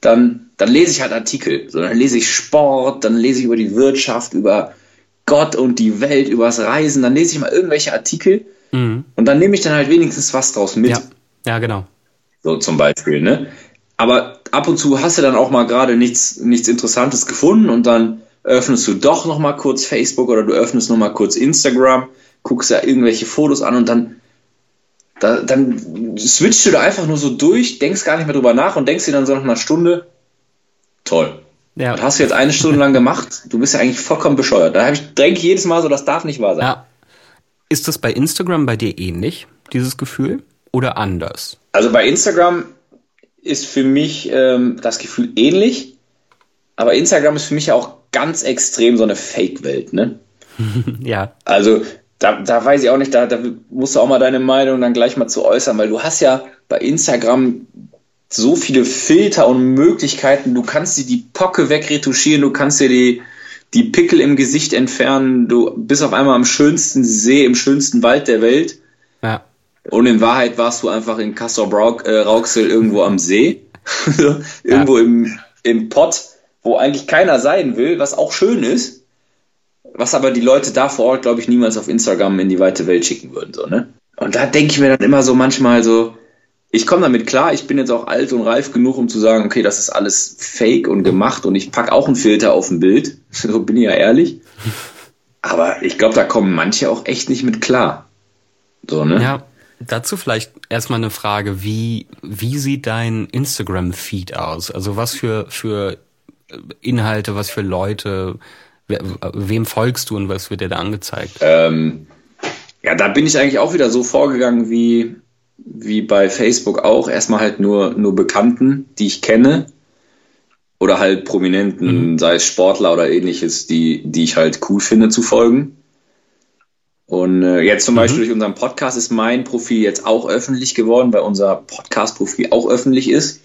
[0.02, 1.70] dann, dann lese ich halt Artikel.
[1.70, 4.74] So, dann lese ich Sport, dann lese ich über die Wirtschaft, über
[5.26, 9.06] Gott und die Welt, übers Reisen, dann lese ich mal irgendwelche Artikel mhm.
[9.16, 10.92] und dann nehme ich dann halt wenigstens was draus mit.
[10.92, 11.02] Ja,
[11.48, 11.86] ja genau.
[12.44, 13.48] So zum Beispiel, ne?
[13.98, 17.86] Aber ab und zu hast du dann auch mal gerade nichts, nichts Interessantes gefunden und
[17.86, 22.08] dann öffnest du doch noch mal kurz Facebook oder du öffnest noch mal kurz Instagram,
[22.44, 24.22] guckst da irgendwelche Fotos an und dann,
[25.20, 28.76] da, dann switchst du da einfach nur so durch, denkst gar nicht mehr drüber nach
[28.76, 30.08] und denkst dir dann so nach einer Stunde,
[31.06, 31.40] toll.
[31.76, 31.94] Ja.
[31.94, 34.76] Das hast du jetzt eine Stunde lang gemacht, du bist ja eigentlich vollkommen bescheuert.
[34.76, 36.66] Da ich, denke ich jedes Mal so, das darf nicht wahr sein.
[36.66, 36.86] Ja.
[37.68, 40.44] Ist das bei Instagram bei dir ähnlich, dieses Gefühl?
[40.72, 41.58] Oder anders?
[41.72, 42.66] Also bei Instagram
[43.46, 45.98] ist für mich ähm, das Gefühl ähnlich,
[46.76, 50.20] aber Instagram ist für mich auch ganz extrem so eine Fake-Welt, ne?
[51.02, 51.34] ja.
[51.46, 51.82] Also
[52.20, 54.94] da, da weiß ich auch nicht, da, da musst du auch mal deine Meinung dann
[54.94, 57.68] gleich mal zu äußern, weil du hast ja bei Instagram
[58.30, 60.54] so viele Filter und Möglichkeiten.
[60.54, 63.22] Du kannst dir die Pocke wegretuschieren, du kannst dir die,
[63.74, 68.28] die Pickel im Gesicht entfernen, du bist auf einmal am schönsten See, im schönsten Wald
[68.28, 68.80] der Welt.
[69.90, 73.66] Und in Wahrheit warst du einfach in Castor äh, Rauxel irgendwo am See.
[74.64, 75.04] irgendwo ja.
[75.04, 76.22] im, im Pott,
[76.64, 79.04] wo eigentlich keiner sein will, was auch schön ist.
[79.94, 82.88] Was aber die Leute da vor Ort, glaube ich, niemals auf Instagram in die weite
[82.88, 83.54] Welt schicken würden.
[83.54, 83.94] So, ne?
[84.18, 86.18] Und da denke ich mir dann immer so manchmal so,
[86.72, 89.46] ich komme damit klar, ich bin jetzt auch alt und reif genug, um zu sagen,
[89.46, 92.80] okay, das ist alles fake und gemacht und ich packe auch einen Filter auf ein
[92.80, 93.18] Bild.
[93.32, 94.42] So bin ich ja ehrlich.
[95.42, 98.10] Aber ich glaube, da kommen manche auch echt nicht mit klar.
[98.90, 99.22] So, ne?
[99.22, 99.44] Ja.
[99.80, 104.72] Dazu vielleicht erstmal eine Frage, wie, wie sieht dein Instagram-Feed aus?
[104.72, 105.98] Also was für, für
[106.82, 108.40] Inhalte, was für Leute,
[108.88, 111.38] wem folgst du und was wird dir da angezeigt?
[111.42, 112.08] Ähm,
[112.84, 115.16] ja, da bin ich eigentlich auch wieder so vorgegangen wie,
[115.58, 117.10] wie bei Facebook auch.
[117.10, 119.68] Erstmal halt nur, nur Bekannten, die ich kenne.
[120.78, 122.20] Oder halt Prominenten, mhm.
[122.20, 125.78] sei es Sportler oder ähnliches, die, die ich halt cool finde zu folgen.
[127.08, 128.00] Und äh, jetzt zum mhm.
[128.00, 132.68] Beispiel durch unseren Podcast ist mein Profil jetzt auch öffentlich geworden, weil unser Podcast-Profil auch
[132.68, 133.42] öffentlich ist.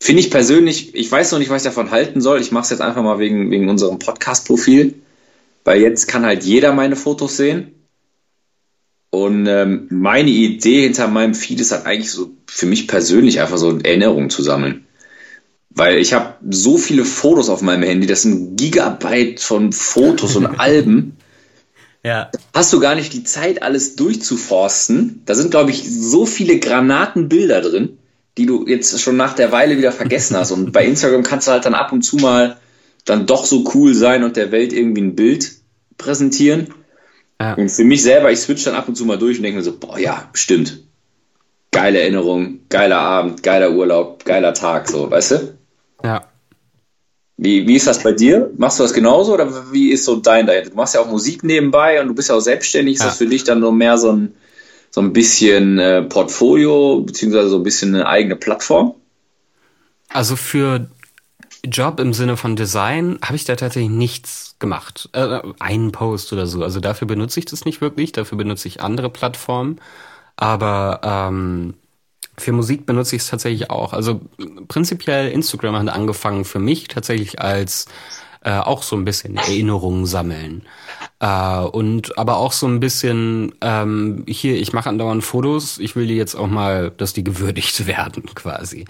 [0.00, 2.40] Finde ich persönlich, ich weiß noch nicht, was ich davon halten soll.
[2.40, 4.94] Ich mache es jetzt einfach mal wegen, wegen unserem Podcast-Profil,
[5.64, 7.72] weil jetzt kann halt jeder meine Fotos sehen.
[9.10, 13.56] Und ähm, meine Idee hinter meinem Feed ist halt eigentlich so für mich persönlich einfach
[13.56, 14.86] so Erinnerungen zu sammeln.
[15.70, 20.46] Weil ich habe so viele Fotos auf meinem Handy, das sind Gigabyte von Fotos und
[20.60, 21.16] Alben.
[22.06, 22.30] Ja.
[22.54, 25.22] Hast du gar nicht die Zeit, alles durchzuforsten.
[25.26, 27.98] Da sind, glaube ich, so viele Granatenbilder drin,
[28.38, 30.52] die du jetzt schon nach der Weile wieder vergessen hast.
[30.52, 32.58] Und bei Instagram kannst du halt dann ab und zu mal
[33.06, 35.50] dann doch so cool sein und der Welt irgendwie ein Bild
[35.98, 36.72] präsentieren.
[37.40, 37.54] Ja.
[37.54, 39.64] Und für mich selber, ich switch dann ab und zu mal durch und denke mir
[39.64, 40.84] so, boah, ja, stimmt.
[41.72, 45.58] Geile Erinnerung, geiler Abend, geiler Urlaub, geiler Tag, so, weißt du?
[46.04, 46.28] Ja.
[47.38, 48.50] Wie, wie ist das bei dir?
[48.56, 50.70] Machst du das genauso oder wie ist so dein dahinter?
[50.70, 52.94] Du machst ja auch Musik nebenbei und du bist ja auch selbstständig.
[52.94, 53.06] Ist ja.
[53.08, 54.34] das für dich dann nur mehr so ein,
[54.90, 58.94] so ein bisschen äh, Portfolio beziehungsweise so ein bisschen eine eigene Plattform?
[60.08, 60.88] Also für
[61.64, 65.10] Job im Sinne von Design habe ich da tatsächlich nichts gemacht.
[65.12, 66.62] Äh, einen Post oder so.
[66.62, 68.12] Also dafür benutze ich das nicht wirklich.
[68.12, 69.78] Dafür benutze ich andere Plattformen.
[70.36, 71.74] Aber ähm,
[72.38, 73.92] für Musik benutze ich es tatsächlich auch.
[73.92, 74.20] Also
[74.68, 77.86] prinzipiell Instagram hat angefangen für mich tatsächlich als
[78.42, 80.62] äh, auch so ein bisschen Erinnerungen sammeln.
[81.20, 86.06] Äh, und aber auch so ein bisschen, ähm, hier, ich mache andauernd Fotos, ich will
[86.06, 88.84] die jetzt auch mal, dass die gewürdigt werden, quasi.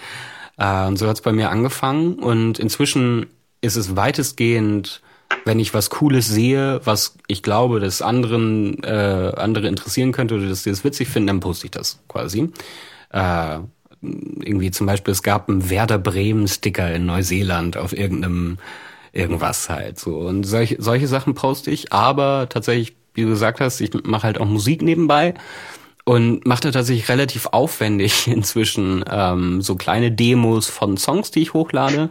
[0.58, 3.26] Äh, und so hat's bei mir angefangen und inzwischen
[3.60, 5.02] ist es weitestgehend
[5.44, 10.48] wenn ich was Cooles sehe, was ich glaube, dass anderen äh, andere interessieren könnte oder
[10.48, 12.50] dass sie es witzig finden, dann poste ich das quasi.
[13.16, 13.60] Äh,
[14.02, 18.58] irgendwie zum Beispiel, es gab einen Werder Bremen Sticker in Neuseeland auf irgendeinem
[19.12, 20.18] irgendwas halt so.
[20.18, 24.38] Und solche, solche Sachen poste ich, aber tatsächlich, wie du gesagt hast, ich mache halt
[24.38, 25.32] auch Musik nebenbei
[26.08, 31.52] und mache da tatsächlich relativ aufwendig inzwischen ähm, so kleine Demos von Songs, die ich
[31.52, 32.10] hochlade.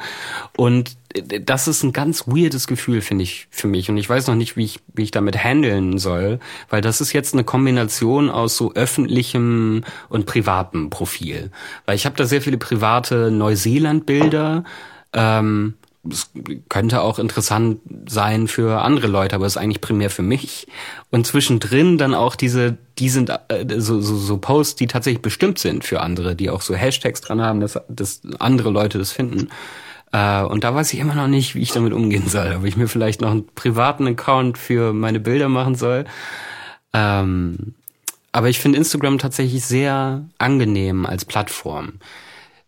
[0.58, 0.98] Und
[1.42, 3.90] das ist ein ganz weirdes Gefühl, finde ich, für mich.
[3.90, 7.14] Und ich weiß noch nicht, wie ich, wie ich damit handeln soll, weil das ist
[7.14, 11.52] jetzt eine Kombination aus so öffentlichem und privatem Profil.
[11.86, 14.66] Weil ich habe da sehr viele private Neuseeland-Bilder.
[15.14, 15.76] Ähm,
[16.10, 16.32] es
[16.70, 20.68] könnte auch interessant sein für andere Leute, aber es ist eigentlich primär für mich.
[21.12, 25.60] Und zwischendrin dann auch diese, die sind äh, so, so, so Posts, die tatsächlich bestimmt
[25.60, 29.50] sind für andere, die auch so Hashtags dran haben, dass, dass andere Leute das finden.
[30.12, 32.56] Äh, und da weiß ich immer noch nicht, wie ich damit umgehen soll.
[32.58, 36.06] Ob ich mir vielleicht noch einen privaten Account für meine Bilder machen soll.
[36.94, 37.76] Ähm,
[38.32, 41.94] aber ich finde Instagram tatsächlich sehr angenehm als Plattform,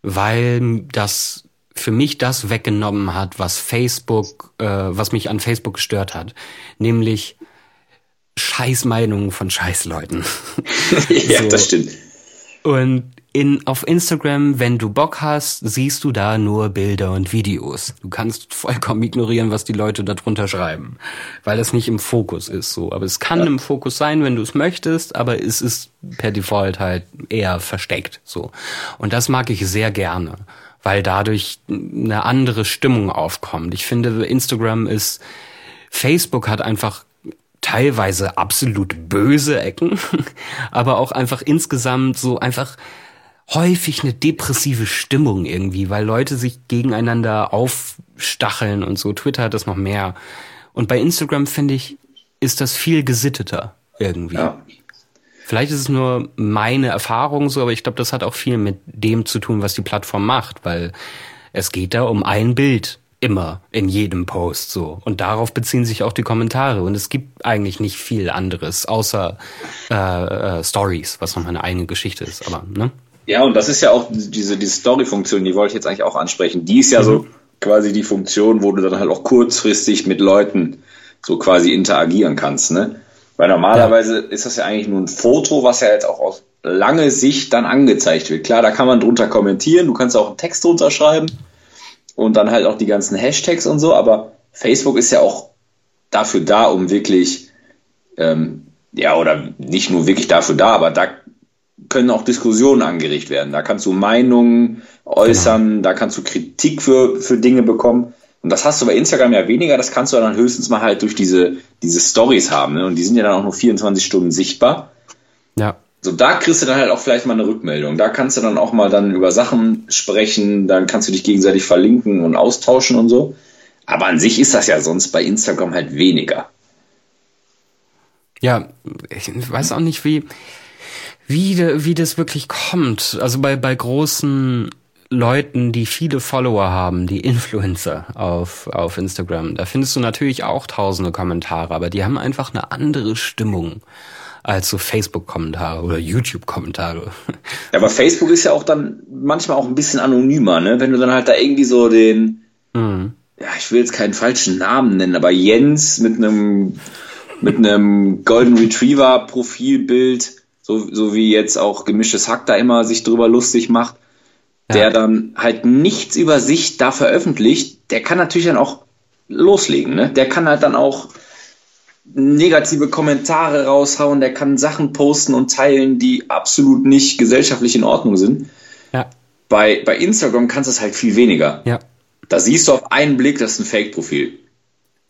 [0.02, 1.47] weil das
[1.78, 6.34] für mich das weggenommen hat, was Facebook, äh, was mich an Facebook gestört hat,
[6.78, 7.36] nämlich
[8.38, 10.24] Scheißmeinungen von Scheißleuten.
[11.08, 11.48] ja, so.
[11.48, 11.90] das stimmt.
[12.62, 17.94] Und in, auf Instagram, wenn du Bock hast, siehst du da nur Bilder und Videos.
[18.02, 20.96] Du kannst vollkommen ignorieren, was die Leute darunter schreiben,
[21.44, 22.90] weil das nicht im Fokus ist so.
[22.90, 23.46] Aber es kann ja.
[23.46, 28.20] im Fokus sein, wenn du es möchtest, aber es ist per Default halt eher versteckt
[28.24, 28.50] so.
[28.96, 30.36] Und das mag ich sehr gerne
[30.82, 33.74] weil dadurch eine andere Stimmung aufkommt.
[33.74, 35.20] Ich finde, Instagram ist,
[35.90, 37.04] Facebook hat einfach
[37.60, 39.98] teilweise absolut böse Ecken,
[40.70, 42.76] aber auch einfach insgesamt so einfach
[43.52, 49.12] häufig eine depressive Stimmung irgendwie, weil Leute sich gegeneinander aufstacheln und so.
[49.12, 50.14] Twitter hat das noch mehr.
[50.72, 51.96] Und bei Instagram finde ich,
[52.40, 54.36] ist das viel gesitteter irgendwie.
[54.36, 54.60] Ja.
[55.48, 58.80] Vielleicht ist es nur meine Erfahrung so, aber ich glaube, das hat auch viel mit
[58.84, 60.92] dem zu tun, was die Plattform macht, weil
[61.54, 66.02] es geht da um ein Bild immer in jedem Post so und darauf beziehen sich
[66.02, 69.38] auch die Kommentare und es gibt eigentlich nicht viel anderes außer
[69.90, 72.90] äh, äh, Stories, was noch eine eigene Geschichte ist, aber ne?
[73.24, 76.16] Ja, und das ist ja auch diese, diese Story-Funktion, die wollte ich jetzt eigentlich auch
[76.16, 76.66] ansprechen.
[76.66, 77.04] Die ist ja mhm.
[77.04, 77.26] so
[77.60, 80.82] quasi die Funktion, wo du dann halt auch kurzfristig mit Leuten
[81.24, 83.00] so quasi interagieren kannst, ne?
[83.38, 84.28] Weil normalerweise ja.
[84.28, 87.64] ist das ja eigentlich nur ein Foto, was ja jetzt auch aus lange Sicht dann
[87.64, 88.44] angezeigt wird.
[88.44, 91.30] Klar, da kann man drunter kommentieren, du kannst auch einen Text drunter schreiben
[92.16, 95.50] und dann halt auch die ganzen Hashtags und so, aber Facebook ist ja auch
[96.10, 97.48] dafür da, um wirklich,
[98.16, 101.06] ähm, ja, oder nicht nur wirklich dafür da, aber da
[101.88, 103.52] können auch Diskussionen angeregt werden.
[103.52, 108.14] Da kannst du Meinungen äußern, da kannst du Kritik für, für Dinge bekommen.
[108.42, 111.02] Und das hast du bei Instagram ja weniger, das kannst du dann höchstens mal halt
[111.02, 112.74] durch diese, diese Stories haben.
[112.74, 112.86] Ne?
[112.86, 114.92] Und die sind ja dann auch nur 24 Stunden sichtbar.
[115.56, 115.76] Ja.
[116.00, 117.98] So, da kriegst du dann halt auch vielleicht mal eine Rückmeldung.
[117.98, 121.64] Da kannst du dann auch mal dann über Sachen sprechen, dann kannst du dich gegenseitig
[121.64, 123.34] verlinken und austauschen und so.
[123.86, 126.48] Aber an sich ist das ja sonst bei Instagram halt weniger.
[128.40, 128.68] Ja,
[129.10, 130.24] ich weiß auch nicht, wie,
[131.26, 133.18] wie, wie das wirklich kommt.
[133.20, 134.70] Also bei, bei großen
[135.10, 140.66] Leuten, die viele Follower haben, die Influencer auf, auf Instagram, da findest du natürlich auch
[140.66, 143.80] tausende Kommentare, aber die haben einfach eine andere Stimmung
[144.42, 147.10] als so Facebook-Kommentare oder YouTube-Kommentare.
[147.72, 150.80] Ja, aber Facebook ist ja auch dann manchmal auch ein bisschen anonymer, ne?
[150.80, 153.12] Wenn du dann halt da irgendwie so den, mhm.
[153.38, 156.80] ja, ich will jetzt keinen falschen Namen nennen, aber Jens mit einem
[157.40, 163.04] mit einem Golden Retriever Profilbild, so, so wie jetzt auch gemischtes Hack da immer sich
[163.04, 163.96] drüber lustig macht,
[164.74, 168.84] der dann halt nichts über sich da veröffentlicht, der kann natürlich dann auch
[169.28, 169.94] loslegen.
[169.94, 170.10] Ne?
[170.10, 171.08] Der kann halt dann auch
[172.14, 178.16] negative Kommentare raushauen, der kann Sachen posten und teilen, die absolut nicht gesellschaftlich in Ordnung
[178.16, 178.48] sind.
[178.92, 179.10] Ja.
[179.48, 181.62] Bei, bei Instagram kannst du es halt viel weniger.
[181.64, 181.78] Ja.
[182.28, 184.38] Da siehst du auf einen Blick, das ist ein Fake-Profil.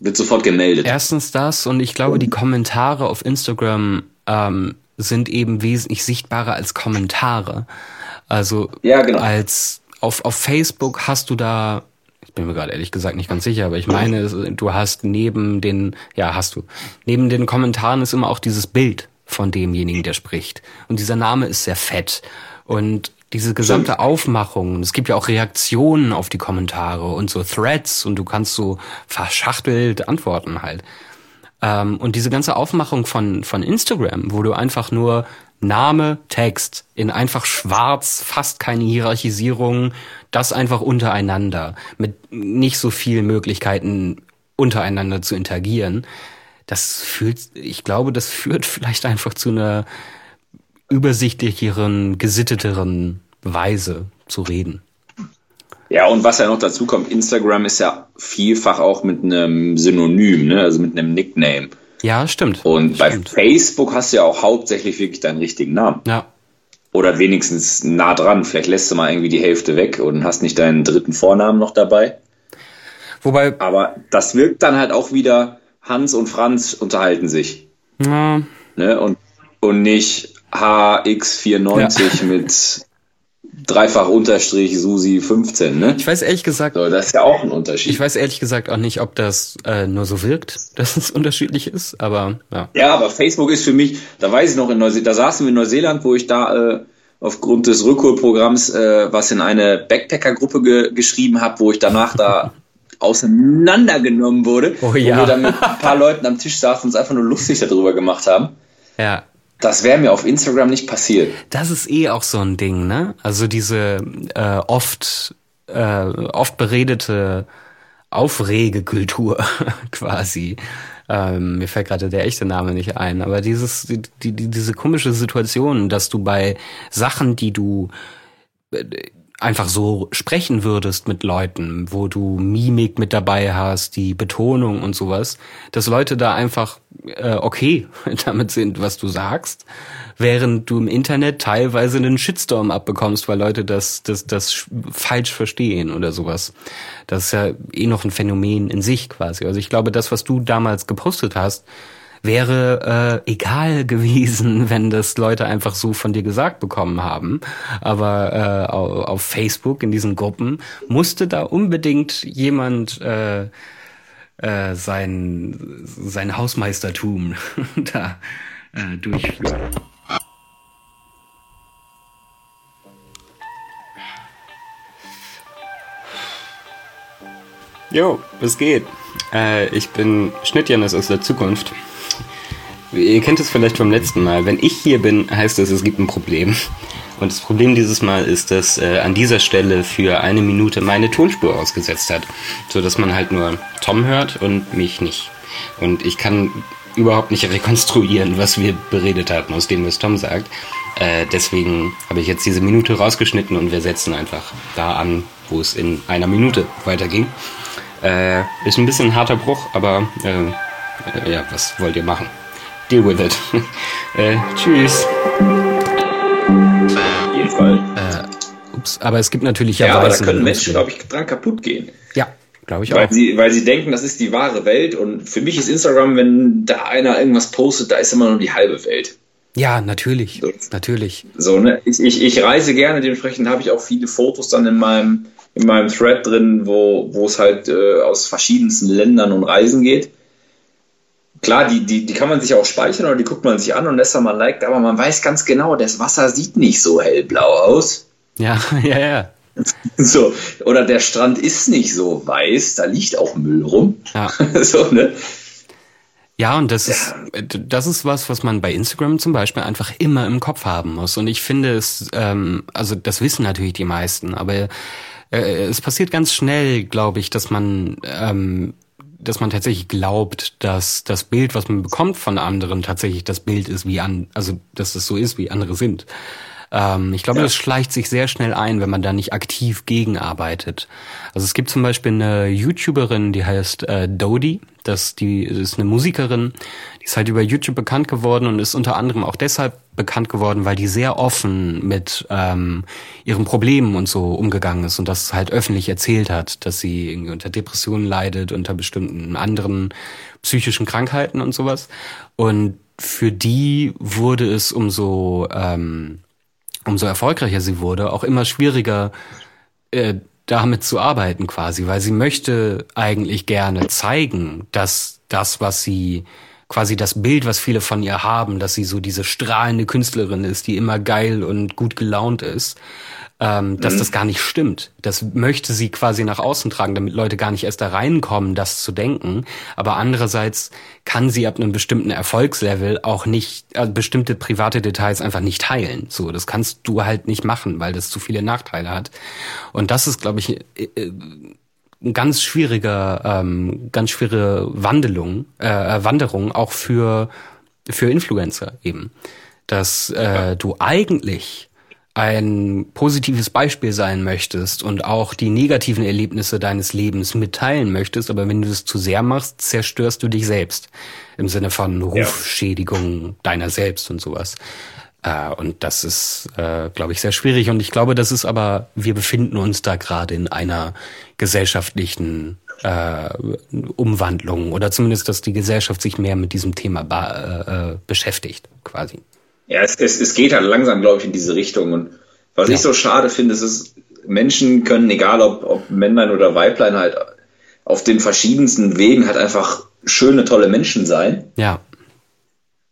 [0.01, 0.87] Wird sofort gemeldet.
[0.87, 6.75] Erstens das und ich glaube, die Kommentare auf Instagram ähm, sind eben wesentlich sichtbarer als
[6.75, 7.67] Kommentare.
[8.29, 9.19] Also ja, genau.
[9.19, 11.83] als auf, auf Facebook hast du da,
[12.21, 15.61] ich bin mir gerade ehrlich gesagt nicht ganz sicher, aber ich meine, du hast neben
[15.61, 16.65] den, ja, hast du,
[17.05, 20.63] neben den Kommentaren ist immer auch dieses Bild von demjenigen, der spricht.
[20.89, 22.23] Und dieser Name ist sehr fett.
[22.65, 24.01] Und diese gesamte Stimmt.
[24.01, 28.55] Aufmachung, es gibt ja auch Reaktionen auf die Kommentare und so Threads und du kannst
[28.55, 30.83] so verschachtelt antworten halt.
[31.61, 35.27] Ähm, und diese ganze Aufmachung von, von Instagram, wo du einfach nur
[35.61, 39.93] Name, Text in einfach schwarz, fast keine Hierarchisierung,
[40.31, 44.23] das einfach untereinander mit nicht so viel Möglichkeiten
[44.57, 46.07] untereinander zu interagieren,
[46.67, 49.87] das fühlt, ich glaube, das führt vielleicht einfach zu einer
[50.91, 54.83] übersichtlicheren, gesitteteren Weise zu reden.
[55.91, 60.47] Ja, und was ja noch dazu kommt, Instagram ist ja vielfach auch mit einem Synonym,
[60.47, 60.61] ne?
[60.61, 61.71] also mit einem Nickname.
[62.03, 62.65] Ja, stimmt.
[62.65, 66.01] Und bei Facebook hast du ja auch hauptsächlich wirklich deinen richtigen Namen.
[66.07, 66.27] Ja.
[66.93, 68.45] Oder wenigstens nah dran.
[68.45, 71.73] Vielleicht lässt du mal irgendwie die Hälfte weg und hast nicht deinen dritten Vornamen noch
[71.73, 72.19] dabei.
[73.23, 73.59] Wobei.
[73.61, 77.69] Aber das wirkt dann halt auch wieder, Hans und Franz unterhalten sich.
[78.05, 78.43] Ja.
[78.77, 79.01] Ne?
[79.01, 79.19] Und,
[79.61, 82.27] und nicht HX94 ja.
[82.27, 82.88] mit
[83.67, 85.95] dreifach Unterstrich Susi 15, ne?
[85.99, 86.77] Ich weiß ehrlich gesagt.
[86.77, 87.93] So, das ist ja auch ein Unterschied.
[87.93, 91.67] Ich weiß ehrlich gesagt auch nicht, ob das äh, nur so wirkt, dass es unterschiedlich
[91.67, 92.69] ist, aber ja.
[92.75, 95.49] Ja, aber Facebook ist für mich, da weiß ich noch in Neuseeland, da saßen wir
[95.49, 96.81] in Neuseeland, wo ich da äh,
[97.21, 102.53] aufgrund des Rückholprogramms äh, was in eine Backpacker-Gruppe ge geschrieben habe, wo ich danach da
[103.01, 104.77] auseinandergenommen wurde.
[104.83, 105.17] Oh ja.
[105.17, 107.61] Wo wir dann mit ein paar Leuten am Tisch saßen und uns einfach nur lustig
[107.61, 108.57] darüber gemacht haben.
[108.99, 109.25] Ja.
[109.61, 111.33] Das wäre mir auf Instagram nicht passiert.
[111.51, 113.15] Das ist eh auch so ein Ding, ne?
[113.23, 114.01] Also diese
[114.35, 115.35] äh, oft
[115.67, 117.47] äh, oft beredete
[118.11, 119.45] Aufregekultur
[119.91, 120.57] quasi.
[121.09, 125.13] Ähm, mir fällt gerade der echte Name nicht ein, aber dieses die, die, diese komische
[125.13, 126.57] Situation, dass du bei
[126.91, 127.89] Sachen, die du
[128.71, 128.85] äh,
[129.41, 134.97] einfach so sprechen würdest mit Leuten, wo du Mimik mit dabei hast, die Betonung und
[134.97, 135.39] sowas,
[135.71, 137.87] dass Leute da einfach äh, okay
[138.25, 139.65] damit sind, was du sagst,
[140.17, 145.93] während du im Internet teilweise einen Shitstorm abbekommst, weil Leute das, das, das falsch verstehen
[145.93, 146.53] oder sowas.
[147.07, 149.47] Das ist ja eh noch ein Phänomen in sich quasi.
[149.47, 151.65] Also ich glaube, das, was du damals gepostet hast,
[152.23, 157.41] wäre äh, egal gewesen, wenn das Leute einfach so von dir gesagt bekommen haben.
[157.81, 163.49] Aber äh, auf Facebook in diesen Gruppen musste da unbedingt jemand äh,
[164.39, 167.35] äh, sein, sein Hausmeistertum
[167.93, 168.19] da
[168.73, 169.71] äh, durchführen.
[177.91, 178.85] Jo, was geht?
[179.33, 181.73] Äh, ich bin Schnittjanis aus der Zukunft.
[182.93, 184.47] Ihr kennt es vielleicht vom letzten Mal.
[184.47, 186.57] Wenn ich hier bin, heißt das, es gibt ein Problem.
[187.21, 191.11] Und das Problem dieses Mal ist, dass äh, an dieser Stelle für eine Minute meine
[191.11, 192.23] Tonspur ausgesetzt hat,
[192.69, 195.31] so dass man halt nur Tom hört und mich nicht.
[195.81, 196.51] Und ich kann
[196.97, 200.49] überhaupt nicht rekonstruieren, was wir beredet hatten, aus dem, was Tom sagt.
[200.99, 205.61] Äh, deswegen habe ich jetzt diese Minute rausgeschnitten und wir setzen einfach da an, wo
[205.61, 207.27] es in einer Minute weiterging.
[208.03, 212.27] Äh, ist ein bisschen ein harter Bruch, aber äh, ja, was wollt ihr machen?
[212.89, 213.37] Deal with it.
[214.17, 215.05] äh, tschüss.
[217.29, 217.79] Auf jeden Fall.
[217.97, 219.87] Äh, ups, aber es gibt natürlich ja.
[219.89, 221.91] Ja, aber da können Menschen, glaube ich, dran kaputt gehen.
[222.15, 222.29] Ja,
[222.67, 223.13] glaube ich weil auch.
[223.13, 226.65] Sie, weil sie denken, das ist die wahre Welt und für mich ist Instagram, wenn
[226.65, 229.17] da einer irgendwas postet, da ist immer nur die halbe Welt.
[229.57, 230.53] Ja, natürlich, so.
[230.71, 231.27] natürlich.
[231.37, 231.81] So, ne?
[231.85, 235.67] Ich, ich, ich reise gerne, dementsprechend habe ich auch viele Fotos dann in meinem, in
[235.67, 240.11] meinem Thread drin, wo, wo es halt äh, aus verschiedensten Ländern und Reisen geht
[241.43, 243.87] klar, die, die, die kann man sich auch speichern oder die guckt man sich an
[243.87, 246.83] und lässt dann mal ein Like, aber man weiß ganz genau, das Wasser sieht nicht
[246.83, 248.07] so hellblau aus.
[248.39, 249.31] Ja, ja, ja.
[249.97, 250.33] So,
[250.65, 253.97] oder der Strand ist nicht so weiß, da liegt auch Müll rum.
[254.15, 254.31] Ja.
[254.63, 255.13] so, ne?
[256.41, 260.25] Ja, und das ist das ist was, was man bei Instagram zum Beispiel einfach immer
[260.29, 261.17] im Kopf haben muss.
[261.17, 264.69] Und ich finde es, ähm, also das wissen natürlich die meisten, aber
[265.33, 268.75] äh, es passiert ganz schnell, glaube ich, dass man ähm,
[269.19, 273.69] dass man tatsächlich glaubt, dass das Bild, was man bekommt von anderen, tatsächlich das Bild
[273.69, 276.07] ist, wie an, also dass es so ist, wie andere sind.
[276.71, 277.45] Ähm, ich glaube, ja.
[277.45, 280.89] das schleicht sich sehr schnell ein, wenn man da nicht aktiv gegenarbeitet.
[281.35, 284.61] Also es gibt zum Beispiel eine YouTuberin, die heißt äh, Dodie.
[284.85, 286.55] Das, die ist eine Musikerin,
[287.01, 290.65] die ist halt über YouTube bekannt geworden und ist unter anderem auch deshalb bekannt geworden,
[290.65, 292.85] weil die sehr offen mit ähm,
[293.25, 297.33] ihren Problemen und so umgegangen ist und das halt öffentlich erzählt hat, dass sie irgendwie
[297.33, 299.93] unter Depressionen leidet, unter bestimmten anderen
[300.41, 301.89] psychischen Krankheiten und sowas.
[302.37, 306.21] Und für die wurde es umso ähm,
[306.89, 309.13] umso erfolgreicher sie wurde, auch immer schwieriger
[309.91, 310.15] äh,
[310.47, 316.25] damit zu arbeiten quasi, weil sie möchte eigentlich gerne zeigen, dass das, was sie
[316.69, 320.67] quasi das Bild, was viele von ihr haben, dass sie so diese strahlende Künstlerin ist,
[320.67, 322.79] die immer geil und gut gelaunt ist,
[323.41, 323.99] ähm, dass mhm.
[323.99, 324.91] das gar nicht stimmt.
[325.01, 328.83] Das möchte sie quasi nach außen tragen, damit Leute gar nicht erst da reinkommen, das
[328.83, 329.45] zu denken.
[329.77, 330.71] Aber andererseits
[331.05, 336.07] kann sie ab einem bestimmten Erfolgslevel auch nicht äh, bestimmte private Details einfach nicht teilen.
[336.09, 339.13] So, das kannst du halt nicht machen, weil das zu viele Nachteile hat.
[339.73, 341.13] Und das ist, glaube ich, äh, äh
[342.01, 345.67] ein ganz schwieriger, ähm, ganz schwere Wandelung, äh,
[346.05, 347.29] Wanderung auch für
[347.91, 349.11] für Influencer eben,
[349.67, 351.68] dass äh, du eigentlich
[352.19, 358.49] ein positives Beispiel sein möchtest und auch die negativen Erlebnisse deines Lebens mitteilen möchtest, aber
[358.49, 360.89] wenn du es zu sehr machst, zerstörst du dich selbst
[361.37, 363.35] im Sinne von Rufschädigung ja.
[363.45, 364.57] deiner selbst und sowas.
[365.23, 367.71] Äh, und das ist, äh, glaube ich, sehr schwierig.
[367.71, 370.95] Und ich glaube, das ist aber, wir befinden uns da gerade in einer
[371.37, 373.29] gesellschaftlichen äh,
[373.95, 379.21] Umwandlung oder zumindest, dass die Gesellschaft sich mehr mit diesem Thema äh, äh, beschäftigt, quasi.
[379.69, 381.93] Ja, es, es, es geht halt langsam, glaube ich, in diese Richtung.
[381.93, 382.11] Und
[382.55, 382.75] was ja.
[382.75, 383.95] ich so schade finde, ist, dass
[384.27, 387.17] Menschen können, egal ob, ob Männlein oder Weiblein, halt
[387.85, 391.53] auf den verschiedensten Wegen halt einfach schöne, tolle Menschen sein.
[391.57, 391.81] Ja.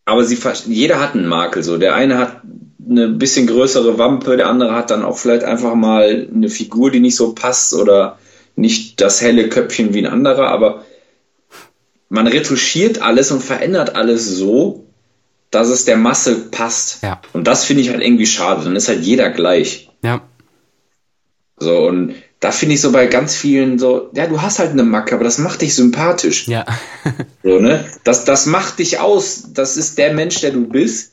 [0.05, 1.63] Aber sie, jeder hat einen Makel.
[1.63, 2.43] So, der eine hat
[2.89, 7.01] eine bisschen größere Wampe, der andere hat dann auch vielleicht einfach mal eine Figur, die
[7.01, 8.19] nicht so passt oder
[8.55, 10.85] nicht das helle Köpfchen wie ein anderer, aber
[12.09, 14.86] man retuschiert alles und verändert alles so,
[15.51, 17.03] dass es der Masse passt.
[17.03, 17.21] Ja.
[17.33, 18.65] Und das finde ich halt irgendwie schade.
[18.65, 19.91] Dann ist halt jeder gleich.
[20.03, 20.23] Ja.
[21.59, 24.83] So, und da finde ich so bei ganz vielen so, ja, du hast halt eine
[24.83, 26.47] Macke, aber das macht dich sympathisch.
[26.49, 26.67] Ja.
[27.43, 27.85] so, ne?
[28.05, 29.53] Das, das macht dich aus.
[29.55, 31.13] Das ist der Mensch, der du bist.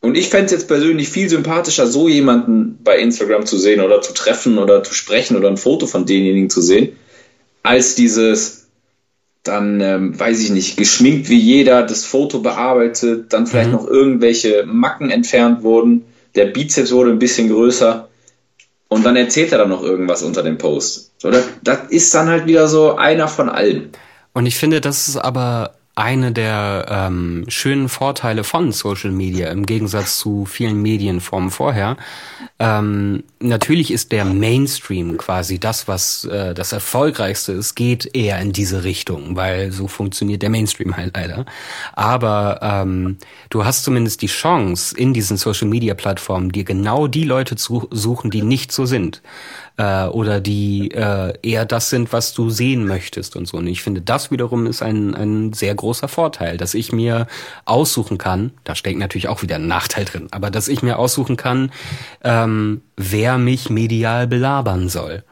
[0.00, 4.00] Und ich fände es jetzt persönlich viel sympathischer, so jemanden bei Instagram zu sehen oder
[4.00, 6.96] zu treffen oder zu sprechen oder ein Foto von denjenigen zu sehen,
[7.62, 8.59] als dieses
[9.42, 13.76] dann, ähm, weiß ich nicht, geschminkt wie jeder, das Foto bearbeitet, dann vielleicht mhm.
[13.76, 18.08] noch irgendwelche Macken entfernt wurden, der Bizeps wurde ein bisschen größer
[18.88, 21.12] und dann erzählt er dann noch irgendwas unter dem Post.
[21.18, 23.90] So, das, das ist dann halt wieder so einer von allen.
[24.32, 29.66] Und ich finde, das ist aber eine der ähm, schönen Vorteile von Social Media im
[29.66, 31.98] Gegensatz zu vielen Medienformen vorher.
[32.58, 38.52] Ähm, natürlich ist der Mainstream quasi das, was äh, das Erfolgreichste ist, geht eher in
[38.52, 41.44] diese Richtung, weil so funktioniert der Mainstream halt leider.
[41.92, 43.18] Aber ähm,
[43.50, 47.88] du hast zumindest die Chance, in diesen Social Media Plattformen dir genau die Leute zu
[47.90, 49.20] suchen, die nicht so sind
[49.80, 53.56] äh, oder die äh, eher das sind, was du sehen möchtest und so.
[53.56, 57.26] Und ich finde, das wiederum ist ein, ein sehr großer Vorteil, dass ich mir
[57.64, 61.38] aussuchen kann, da steckt natürlich auch wieder ein Nachteil drin, aber dass ich mir aussuchen
[61.38, 61.72] kann,
[62.22, 65.24] ähm, wer mich medial belabern soll.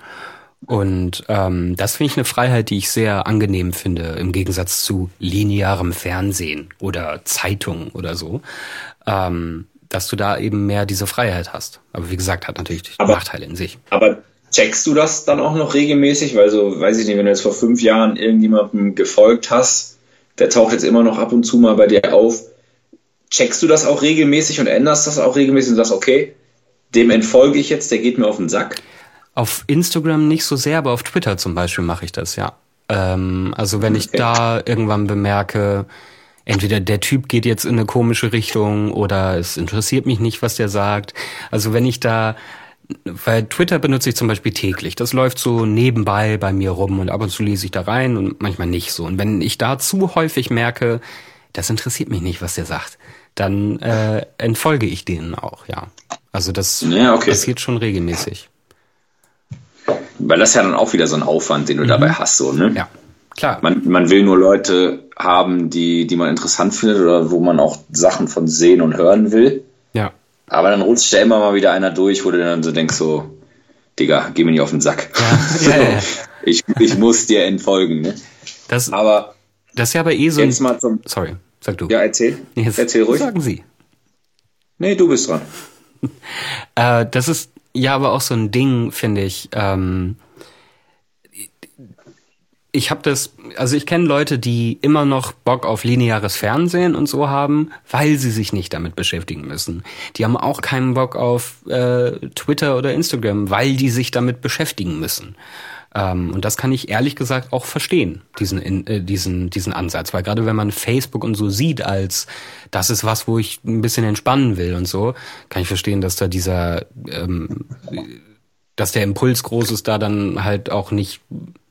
[0.64, 5.10] Und ähm, das finde ich eine Freiheit, die ich sehr angenehm finde, im Gegensatz zu
[5.18, 8.40] linearem Fernsehen oder Zeitung oder so.
[9.06, 11.80] Ähm, dass du da eben mehr diese Freiheit hast.
[11.94, 13.78] Aber wie gesagt, hat natürlich aber, Nachteile in sich.
[13.88, 14.18] Aber
[14.50, 16.34] checkst du das dann auch noch regelmäßig?
[16.36, 19.98] Weil so, weiß ich nicht, wenn du jetzt vor fünf Jahren irgendjemandem gefolgt hast,
[20.38, 22.42] der taucht jetzt immer noch ab und zu mal bei dir auf.
[23.30, 26.34] Checkst du das auch regelmäßig und änderst das auch regelmäßig und sagst, okay,
[26.94, 28.76] dem entfolge ich jetzt, der geht mir auf den Sack?
[29.34, 32.54] Auf Instagram nicht so sehr, aber auf Twitter zum Beispiel mache ich das, ja.
[32.88, 34.04] Ähm, also wenn okay.
[34.04, 35.84] ich da irgendwann bemerke,
[36.48, 40.56] entweder der Typ geht jetzt in eine komische Richtung oder es interessiert mich nicht, was
[40.56, 41.12] der sagt.
[41.50, 42.36] Also wenn ich da
[43.04, 44.94] weil Twitter benutze ich zum Beispiel täglich.
[44.94, 48.16] Das läuft so nebenbei bei mir rum und ab und zu lese ich da rein
[48.16, 49.04] und manchmal nicht so.
[49.04, 51.00] Und wenn ich da zu häufig merke,
[51.52, 52.98] das interessiert mich nicht, was der sagt,
[53.34, 55.88] dann äh, entfolge ich denen auch, ja.
[56.32, 57.30] Also das ja, okay.
[57.30, 58.48] passiert schon regelmäßig.
[60.18, 61.88] Weil das ja dann auch wieder so ein Aufwand, den du mhm.
[61.88, 62.72] dabei hast, so, ne?
[62.74, 62.88] Ja,
[63.36, 63.58] klar.
[63.62, 67.78] Man, man will nur Leute haben, die, die man interessant findet oder wo man auch
[67.90, 69.64] Sachen von sehen und hören will.
[70.48, 73.38] Aber dann rutscht ja immer mal wieder einer durch, wo du dann so denkst, so,
[73.98, 75.10] Digga, geh mir nicht auf den Sack.
[75.62, 76.02] Ja, ja, ja.
[76.42, 78.00] ich, ich muss dir entfolgen.
[78.00, 78.14] Ne?
[78.68, 79.34] Das, aber
[79.74, 81.88] das ist ja aber eh so jetzt mal zum, Sorry, sag du.
[81.88, 82.38] Ja, erzähl.
[82.54, 83.18] Jetzt, erzähl ruhig.
[83.18, 83.64] Sagen Sie.
[84.78, 85.42] Nee, du bist dran.
[86.74, 89.48] äh, das ist ja aber auch so ein Ding, finde ich.
[89.52, 90.16] Ähm,
[92.70, 97.08] ich habe das, also ich kenne Leute, die immer noch Bock auf lineares Fernsehen und
[97.08, 99.84] so haben, weil sie sich nicht damit beschäftigen müssen.
[100.16, 105.00] Die haben auch keinen Bock auf äh, Twitter oder Instagram, weil die sich damit beschäftigen
[105.00, 105.34] müssen.
[105.94, 110.12] Ähm, und das kann ich ehrlich gesagt auch verstehen, diesen, äh, diesen, diesen Ansatz.
[110.12, 112.26] Weil gerade wenn man Facebook und so sieht als,
[112.70, 115.14] das ist was, wo ich ein bisschen entspannen will und so,
[115.48, 117.64] kann ich verstehen, dass da dieser, ähm,
[118.76, 121.22] dass der Impuls groß ist, da dann halt auch nicht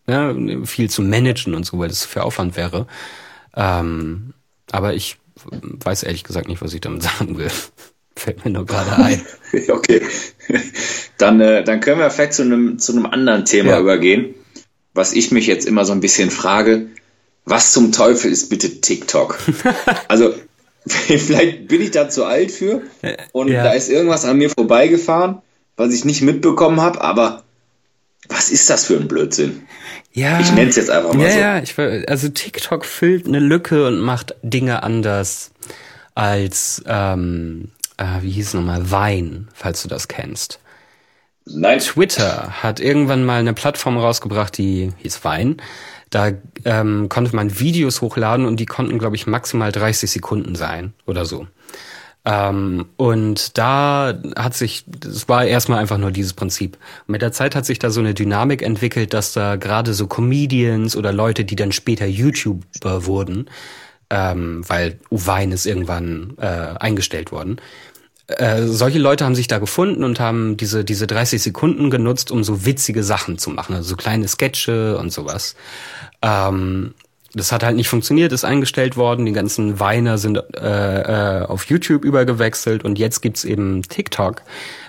[0.07, 2.87] ne, viel zu managen und so, weil das für Aufwand wäre.
[3.55, 4.33] Ähm,
[4.71, 5.17] aber ich
[5.51, 7.51] weiß ehrlich gesagt nicht, was ich damit sagen will.
[8.15, 9.21] Fällt mir nur gerade ein.
[9.69, 10.01] okay.
[11.17, 13.79] Dann, äh, dann können wir vielleicht zu einem, zu einem anderen Thema ja.
[13.79, 14.33] übergehen,
[14.93, 16.87] was ich mich jetzt immer so ein bisschen frage.
[17.45, 19.37] Was zum Teufel ist bitte TikTok?
[20.07, 20.33] also,
[20.85, 22.81] vielleicht bin ich da zu alt für
[23.31, 23.63] und ja.
[23.63, 25.41] da ist irgendwas an mir vorbeigefahren,
[25.75, 27.43] was ich nicht mitbekommen habe, aber
[28.29, 29.67] was ist das für ein Blödsinn?
[30.11, 30.39] Ja.
[30.39, 31.39] Ich nenne es jetzt einfach mal ja, so.
[31.39, 35.51] Ja, ich, also TikTok füllt eine Lücke und macht Dinge anders
[36.15, 40.59] als, ähm, äh, wie hieß es nochmal, Wein, falls du das kennst.
[41.45, 41.79] Nein.
[41.79, 45.57] Twitter hat irgendwann mal eine Plattform rausgebracht, die hieß Wein.
[46.09, 46.31] Da
[46.65, 51.25] ähm, konnte man Videos hochladen und die konnten, glaube ich, maximal 30 Sekunden sein oder
[51.25, 51.47] so.
[52.27, 56.77] Ähm, und da hat sich, das war erstmal einfach nur dieses Prinzip.
[57.07, 60.97] Mit der Zeit hat sich da so eine Dynamik entwickelt, dass da gerade so Comedians
[60.97, 63.49] oder Leute, die dann später YouTuber wurden,
[64.09, 67.61] ähm, weil Wein ist irgendwann äh, eingestellt worden,
[68.27, 72.43] äh, solche Leute haben sich da gefunden und haben diese, diese 30 Sekunden genutzt, um
[72.43, 75.55] so witzige Sachen zu machen, also so kleine Sketche und sowas.
[76.21, 76.93] Ähm,
[77.37, 79.25] das hat halt nicht funktioniert, ist eingestellt worden.
[79.25, 84.41] Die ganzen Weiner sind äh, äh, auf YouTube übergewechselt und jetzt gibt's eben TikTok,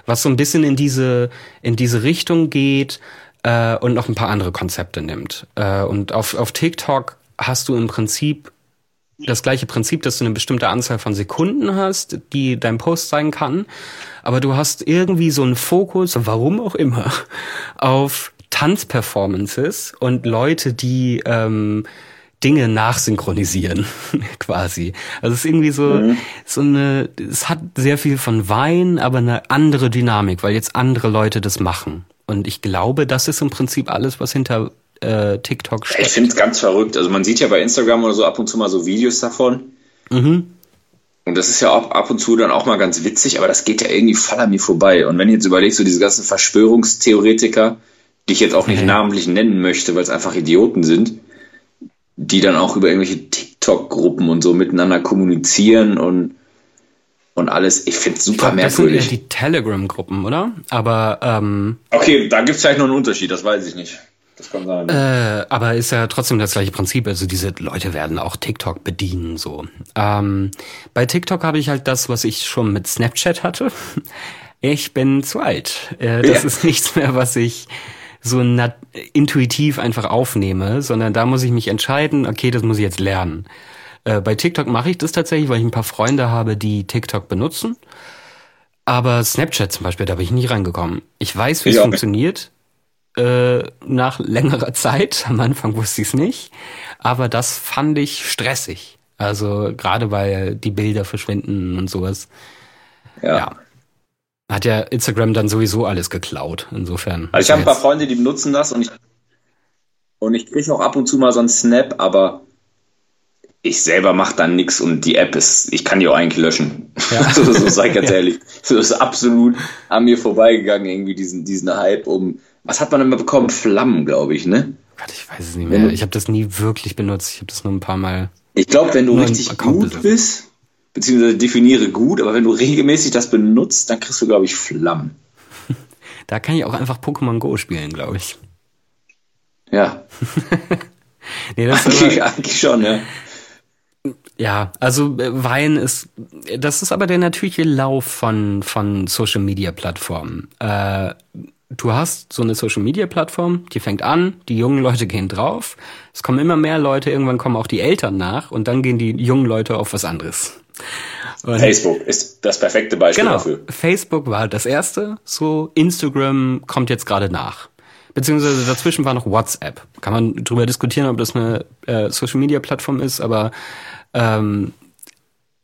[0.07, 1.31] was so ein bisschen in diese
[1.63, 3.01] in diese Richtung geht
[3.43, 5.47] äh, und noch ein paar andere Konzepte nimmt.
[5.55, 8.51] Äh, und auf auf TikTok hast du im Prinzip
[9.19, 13.33] das gleiche Prinzip, dass du eine bestimmte Anzahl von Sekunden hast, die dein Post sein
[13.33, 13.67] kann,
[14.23, 17.13] aber du hast irgendwie so einen Fokus, warum auch immer,
[17.79, 21.85] auf Tanzperformances und Leute, die ähm,
[22.45, 23.85] Dinge nachsynchronisieren,
[24.39, 24.93] quasi.
[25.23, 26.19] Also es ist irgendwie so, mhm.
[26.45, 31.09] so eine, es hat sehr viel von Wein, aber eine andere Dynamik, weil jetzt andere
[31.09, 32.05] Leute das machen.
[32.27, 34.71] Und ich glaube, das ist im Prinzip alles, was hinter
[35.01, 36.07] äh, TikTok steckt.
[36.07, 36.97] Ich finde es ganz verrückt.
[36.97, 39.73] Also man sieht ja bei Instagram oder so ab und zu mal so Videos davon.
[40.11, 40.55] Mhm.
[41.25, 43.65] Und das ist ja auch ab und zu dann auch mal ganz witzig, aber das
[43.65, 45.07] geht ja irgendwie voll an mir vorbei.
[45.07, 47.77] Und wenn ich jetzt überlegst, so diese ganzen Verschwörungstheoretiker,
[48.29, 48.87] die ich jetzt auch nicht mhm.
[48.87, 51.15] namentlich nennen möchte, weil es einfach Idioten sind,
[52.21, 56.35] die dann auch über irgendwelche TikTok-Gruppen und so miteinander kommunizieren und
[57.35, 57.87] und alles.
[57.87, 58.97] Ich finde es super ich glaub, merkwürdig.
[58.97, 60.51] Das sind ja die Telegram-Gruppen, oder?
[60.71, 64.01] Aber ähm, okay, da gibt es vielleicht noch einen Unterschied, das weiß ich nicht.
[64.37, 64.89] Das kann sein.
[64.89, 67.07] Äh, aber ist ja trotzdem das gleiche Prinzip.
[67.07, 69.67] Also diese Leute werden auch TikTok bedienen so.
[69.95, 70.51] Ähm,
[70.95, 73.71] bei TikTok habe ich halt das, was ich schon mit Snapchat hatte.
[74.61, 75.95] Ich bin zu alt.
[76.01, 76.49] Äh, das ja.
[76.49, 77.69] ist nichts mehr, was ich
[78.21, 78.41] so
[79.13, 83.47] intuitiv einfach aufnehme, sondern da muss ich mich entscheiden, okay, das muss ich jetzt lernen.
[84.05, 87.29] Äh, bei TikTok mache ich das tatsächlich, weil ich ein paar Freunde habe, die TikTok
[87.29, 87.77] benutzen.
[88.85, 91.03] Aber Snapchat zum Beispiel, da bin ich nicht reingekommen.
[91.19, 92.51] Ich weiß, wie es funktioniert.
[93.17, 95.27] Äh, nach längerer Zeit.
[95.29, 96.53] Am Anfang wusste ich es nicht.
[96.99, 98.99] Aber das fand ich stressig.
[99.17, 102.29] Also gerade weil die Bilder verschwinden und sowas.
[103.21, 103.37] ja.
[103.37, 103.57] ja.
[104.49, 107.29] Hat ja Instagram dann sowieso alles geklaut, insofern.
[107.33, 108.91] Also ich habe ein paar Freunde, die benutzen das und ich,
[110.19, 112.43] und ich kriege auch ab und zu mal so einen Snap, aber
[113.63, 116.93] ich selber mache dann nichts und die App ist, ich kann die auch eigentlich löschen.
[117.11, 117.31] Ja.
[117.35, 118.17] so, so sei ganz ja.
[118.17, 118.39] ehrlich.
[118.63, 119.57] So ist absolut
[119.89, 123.51] an mir vorbeigegangen, irgendwie diesen, diesen Hype um, was hat man immer bekommen?
[123.51, 124.75] Flammen, glaube ich, ne?
[124.97, 125.91] Gott, ich weiß es nicht mehr.
[125.91, 127.33] Ich habe das nie wirklich benutzt.
[127.33, 128.31] Ich habe das nur ein paar Mal.
[128.55, 130.48] Ich glaube, wenn du richtig gut bist,
[130.99, 135.15] beziehungsweise definiere gut, aber wenn du regelmäßig das benutzt, dann kriegst du, glaube ich, Flammen.
[136.27, 138.37] Da kann ich auch einfach Pokémon Go spielen, glaube ich.
[139.71, 140.05] Ja.
[141.57, 142.99] nee, das eigentlich, aber, eigentlich schon, ja.
[144.37, 146.11] Ja, also äh, Wein ist,
[146.59, 150.49] das ist aber der natürliche Lauf von, von Social Media Plattformen.
[150.59, 151.15] Äh,
[151.71, 155.79] du hast so eine Social Media Plattform, die fängt an, die jungen Leute gehen drauf,
[156.13, 159.13] es kommen immer mehr Leute, irgendwann kommen auch die Eltern nach und dann gehen die
[159.13, 160.61] jungen Leute auf was anderes.
[161.45, 163.61] Und Facebook ist das perfekte Beispiel genau, dafür.
[163.69, 167.69] Facebook war das erste, so Instagram kommt jetzt gerade nach.
[168.15, 169.83] Beziehungsweise dazwischen war noch WhatsApp.
[170.01, 173.53] Kann man drüber diskutieren, ob das eine äh, Social Media Plattform ist, aber
[174.15, 174.73] ähm,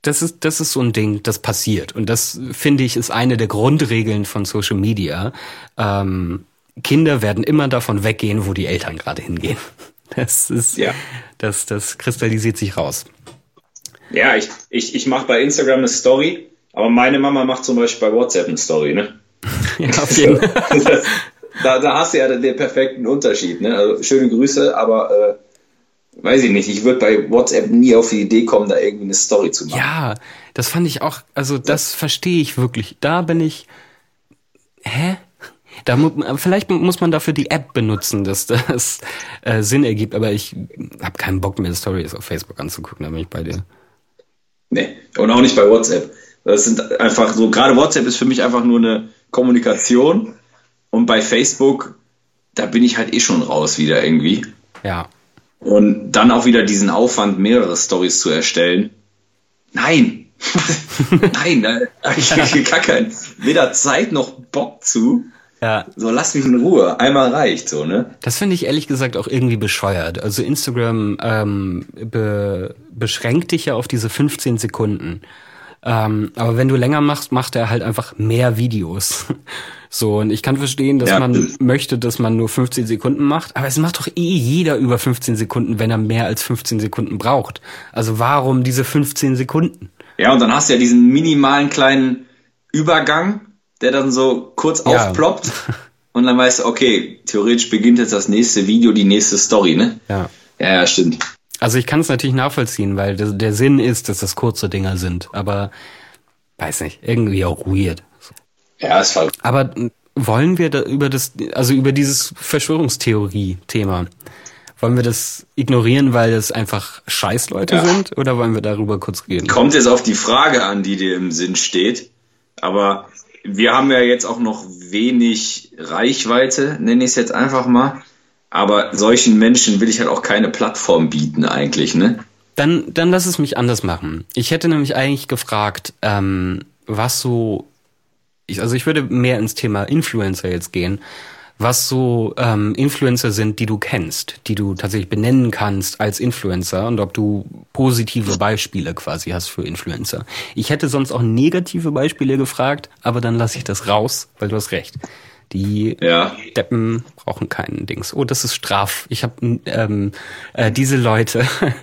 [0.03, 1.93] das ist, das ist so ein Ding, das passiert.
[1.93, 5.33] Und das, finde ich, ist eine der Grundregeln von Social Media.
[5.77, 6.45] Ähm,
[6.83, 9.57] Kinder werden immer davon weggehen, wo die Eltern gerade hingehen.
[10.17, 10.93] Das ist, ja.
[11.39, 13.05] das, das kristallisiert sich raus.
[14.11, 18.11] Ja, ich, ich, ich mache bei Instagram eine Story, aber meine Mama macht zum Beispiel
[18.11, 19.21] bei WhatsApp eine Story, ne?
[19.79, 21.03] ja, auf jeden Fall.
[21.63, 23.77] da, da hast du ja den, perfekten Unterschied, ne?
[23.77, 28.23] Also schöne Grüße, aber äh, weiß ich nicht, ich würde bei WhatsApp nie auf die
[28.23, 29.79] Idee kommen, da irgendwie eine Story zu machen.
[29.79, 30.15] Ja,
[30.55, 31.99] das fand ich auch, also das ja.
[31.99, 32.97] verstehe ich wirklich.
[33.01, 33.67] Da bin ich.
[34.83, 35.17] Hä?
[35.85, 39.01] Da mu vielleicht muss man dafür die App benutzen, dass das
[39.43, 40.55] äh, Sinn ergibt, aber ich
[41.03, 43.65] habe keinen Bock mehr Stories auf Facebook anzugucken, da bin ich bei dir.
[44.71, 46.13] Nee, und auch nicht bei WhatsApp.
[46.45, 50.35] Das sind einfach so, gerade WhatsApp ist für mich einfach nur eine Kommunikation
[50.91, 51.99] und bei Facebook,
[52.55, 54.47] da bin ich halt eh schon raus wieder irgendwie.
[54.83, 55.09] Ja.
[55.61, 58.91] Und dann auch wieder diesen Aufwand, mehrere Stories zu erstellen.
[59.73, 60.27] Nein!
[61.33, 65.25] Nein, da habe ich gar keinen, weder Zeit noch Bock zu.
[65.65, 65.87] Ja.
[65.97, 67.01] So, lass mich in Ruhe.
[67.01, 68.11] Einmal reicht so, ne?
[68.21, 70.23] Das finde ich ehrlich gesagt auch irgendwie bescheuert.
[70.23, 75.23] Also Instagram ähm, be beschränkt dich ja auf diese 15 Sekunden.
[75.83, 79.27] Ähm, aber wenn du länger machst, macht er halt einfach mehr Videos.
[79.97, 81.21] So, und ich kann verstehen, dass ja.
[81.21, 84.99] man möchte, dass man nur 15 Sekunden macht, aber es macht doch eh jeder über
[84.99, 87.61] 15 Sekunden, wenn er mehr als 15 Sekunden braucht.
[87.93, 89.91] Also warum diese 15 Sekunden?
[90.19, 92.27] Ja, und dann hast du ja diesen minimalen kleinen
[92.73, 93.43] Übergang,
[93.85, 95.09] der dann so kurz ja.
[95.09, 95.53] aufploppt.
[96.13, 99.99] Und dann weißt du, okay, theoretisch beginnt jetzt das nächste Video, die nächste Story, ne?
[100.09, 100.31] Ja.
[100.59, 101.19] Ja, ja stimmt.
[101.61, 104.97] Also ich kann es natürlich nachvollziehen, weil der, der Sinn ist, dass das kurze Dinger
[104.97, 105.71] sind, aber
[106.59, 108.03] weiß nicht, irgendwie auch weird.
[108.79, 109.31] Ja, ist voll.
[109.43, 109.75] Aber
[110.15, 114.07] wollen wir da über das, also über dieses Verschwörungstheorie-Thema,
[114.79, 117.85] wollen wir das ignorieren, weil es einfach Scheißleute ja.
[117.85, 119.49] sind, oder wollen wir darüber kurz reden?
[119.49, 122.11] Kommt jetzt auf die Frage an, die dir im Sinn steht.
[122.61, 123.09] Aber
[123.45, 128.03] wir haben ja jetzt auch noch wenig Reichweite, nenne ich es jetzt einfach mal.
[128.51, 132.21] Aber solchen Menschen will ich halt auch keine Plattform bieten eigentlich, ne?
[132.55, 134.25] Dann, dann lass es mich anders machen.
[134.35, 137.67] Ich hätte nämlich eigentlich gefragt, ähm, was so
[138.47, 141.01] ich, also ich würde mehr ins Thema Influencer jetzt gehen,
[141.59, 146.87] was so ähm, Influencer sind, die du kennst, die du tatsächlich benennen kannst als Influencer
[146.87, 150.27] und ob du positive Beispiele quasi hast für Influencer.
[150.55, 154.57] Ich hätte sonst auch negative Beispiele gefragt, aber dann lasse ich das raus, weil du
[154.57, 154.97] hast recht.
[155.53, 156.35] Die ja.
[156.57, 158.13] Deppen brauchen keinen Dings.
[158.13, 159.07] Oh, das ist Straf.
[159.09, 160.13] Ich habe ähm,
[160.55, 161.47] äh, diese Leute.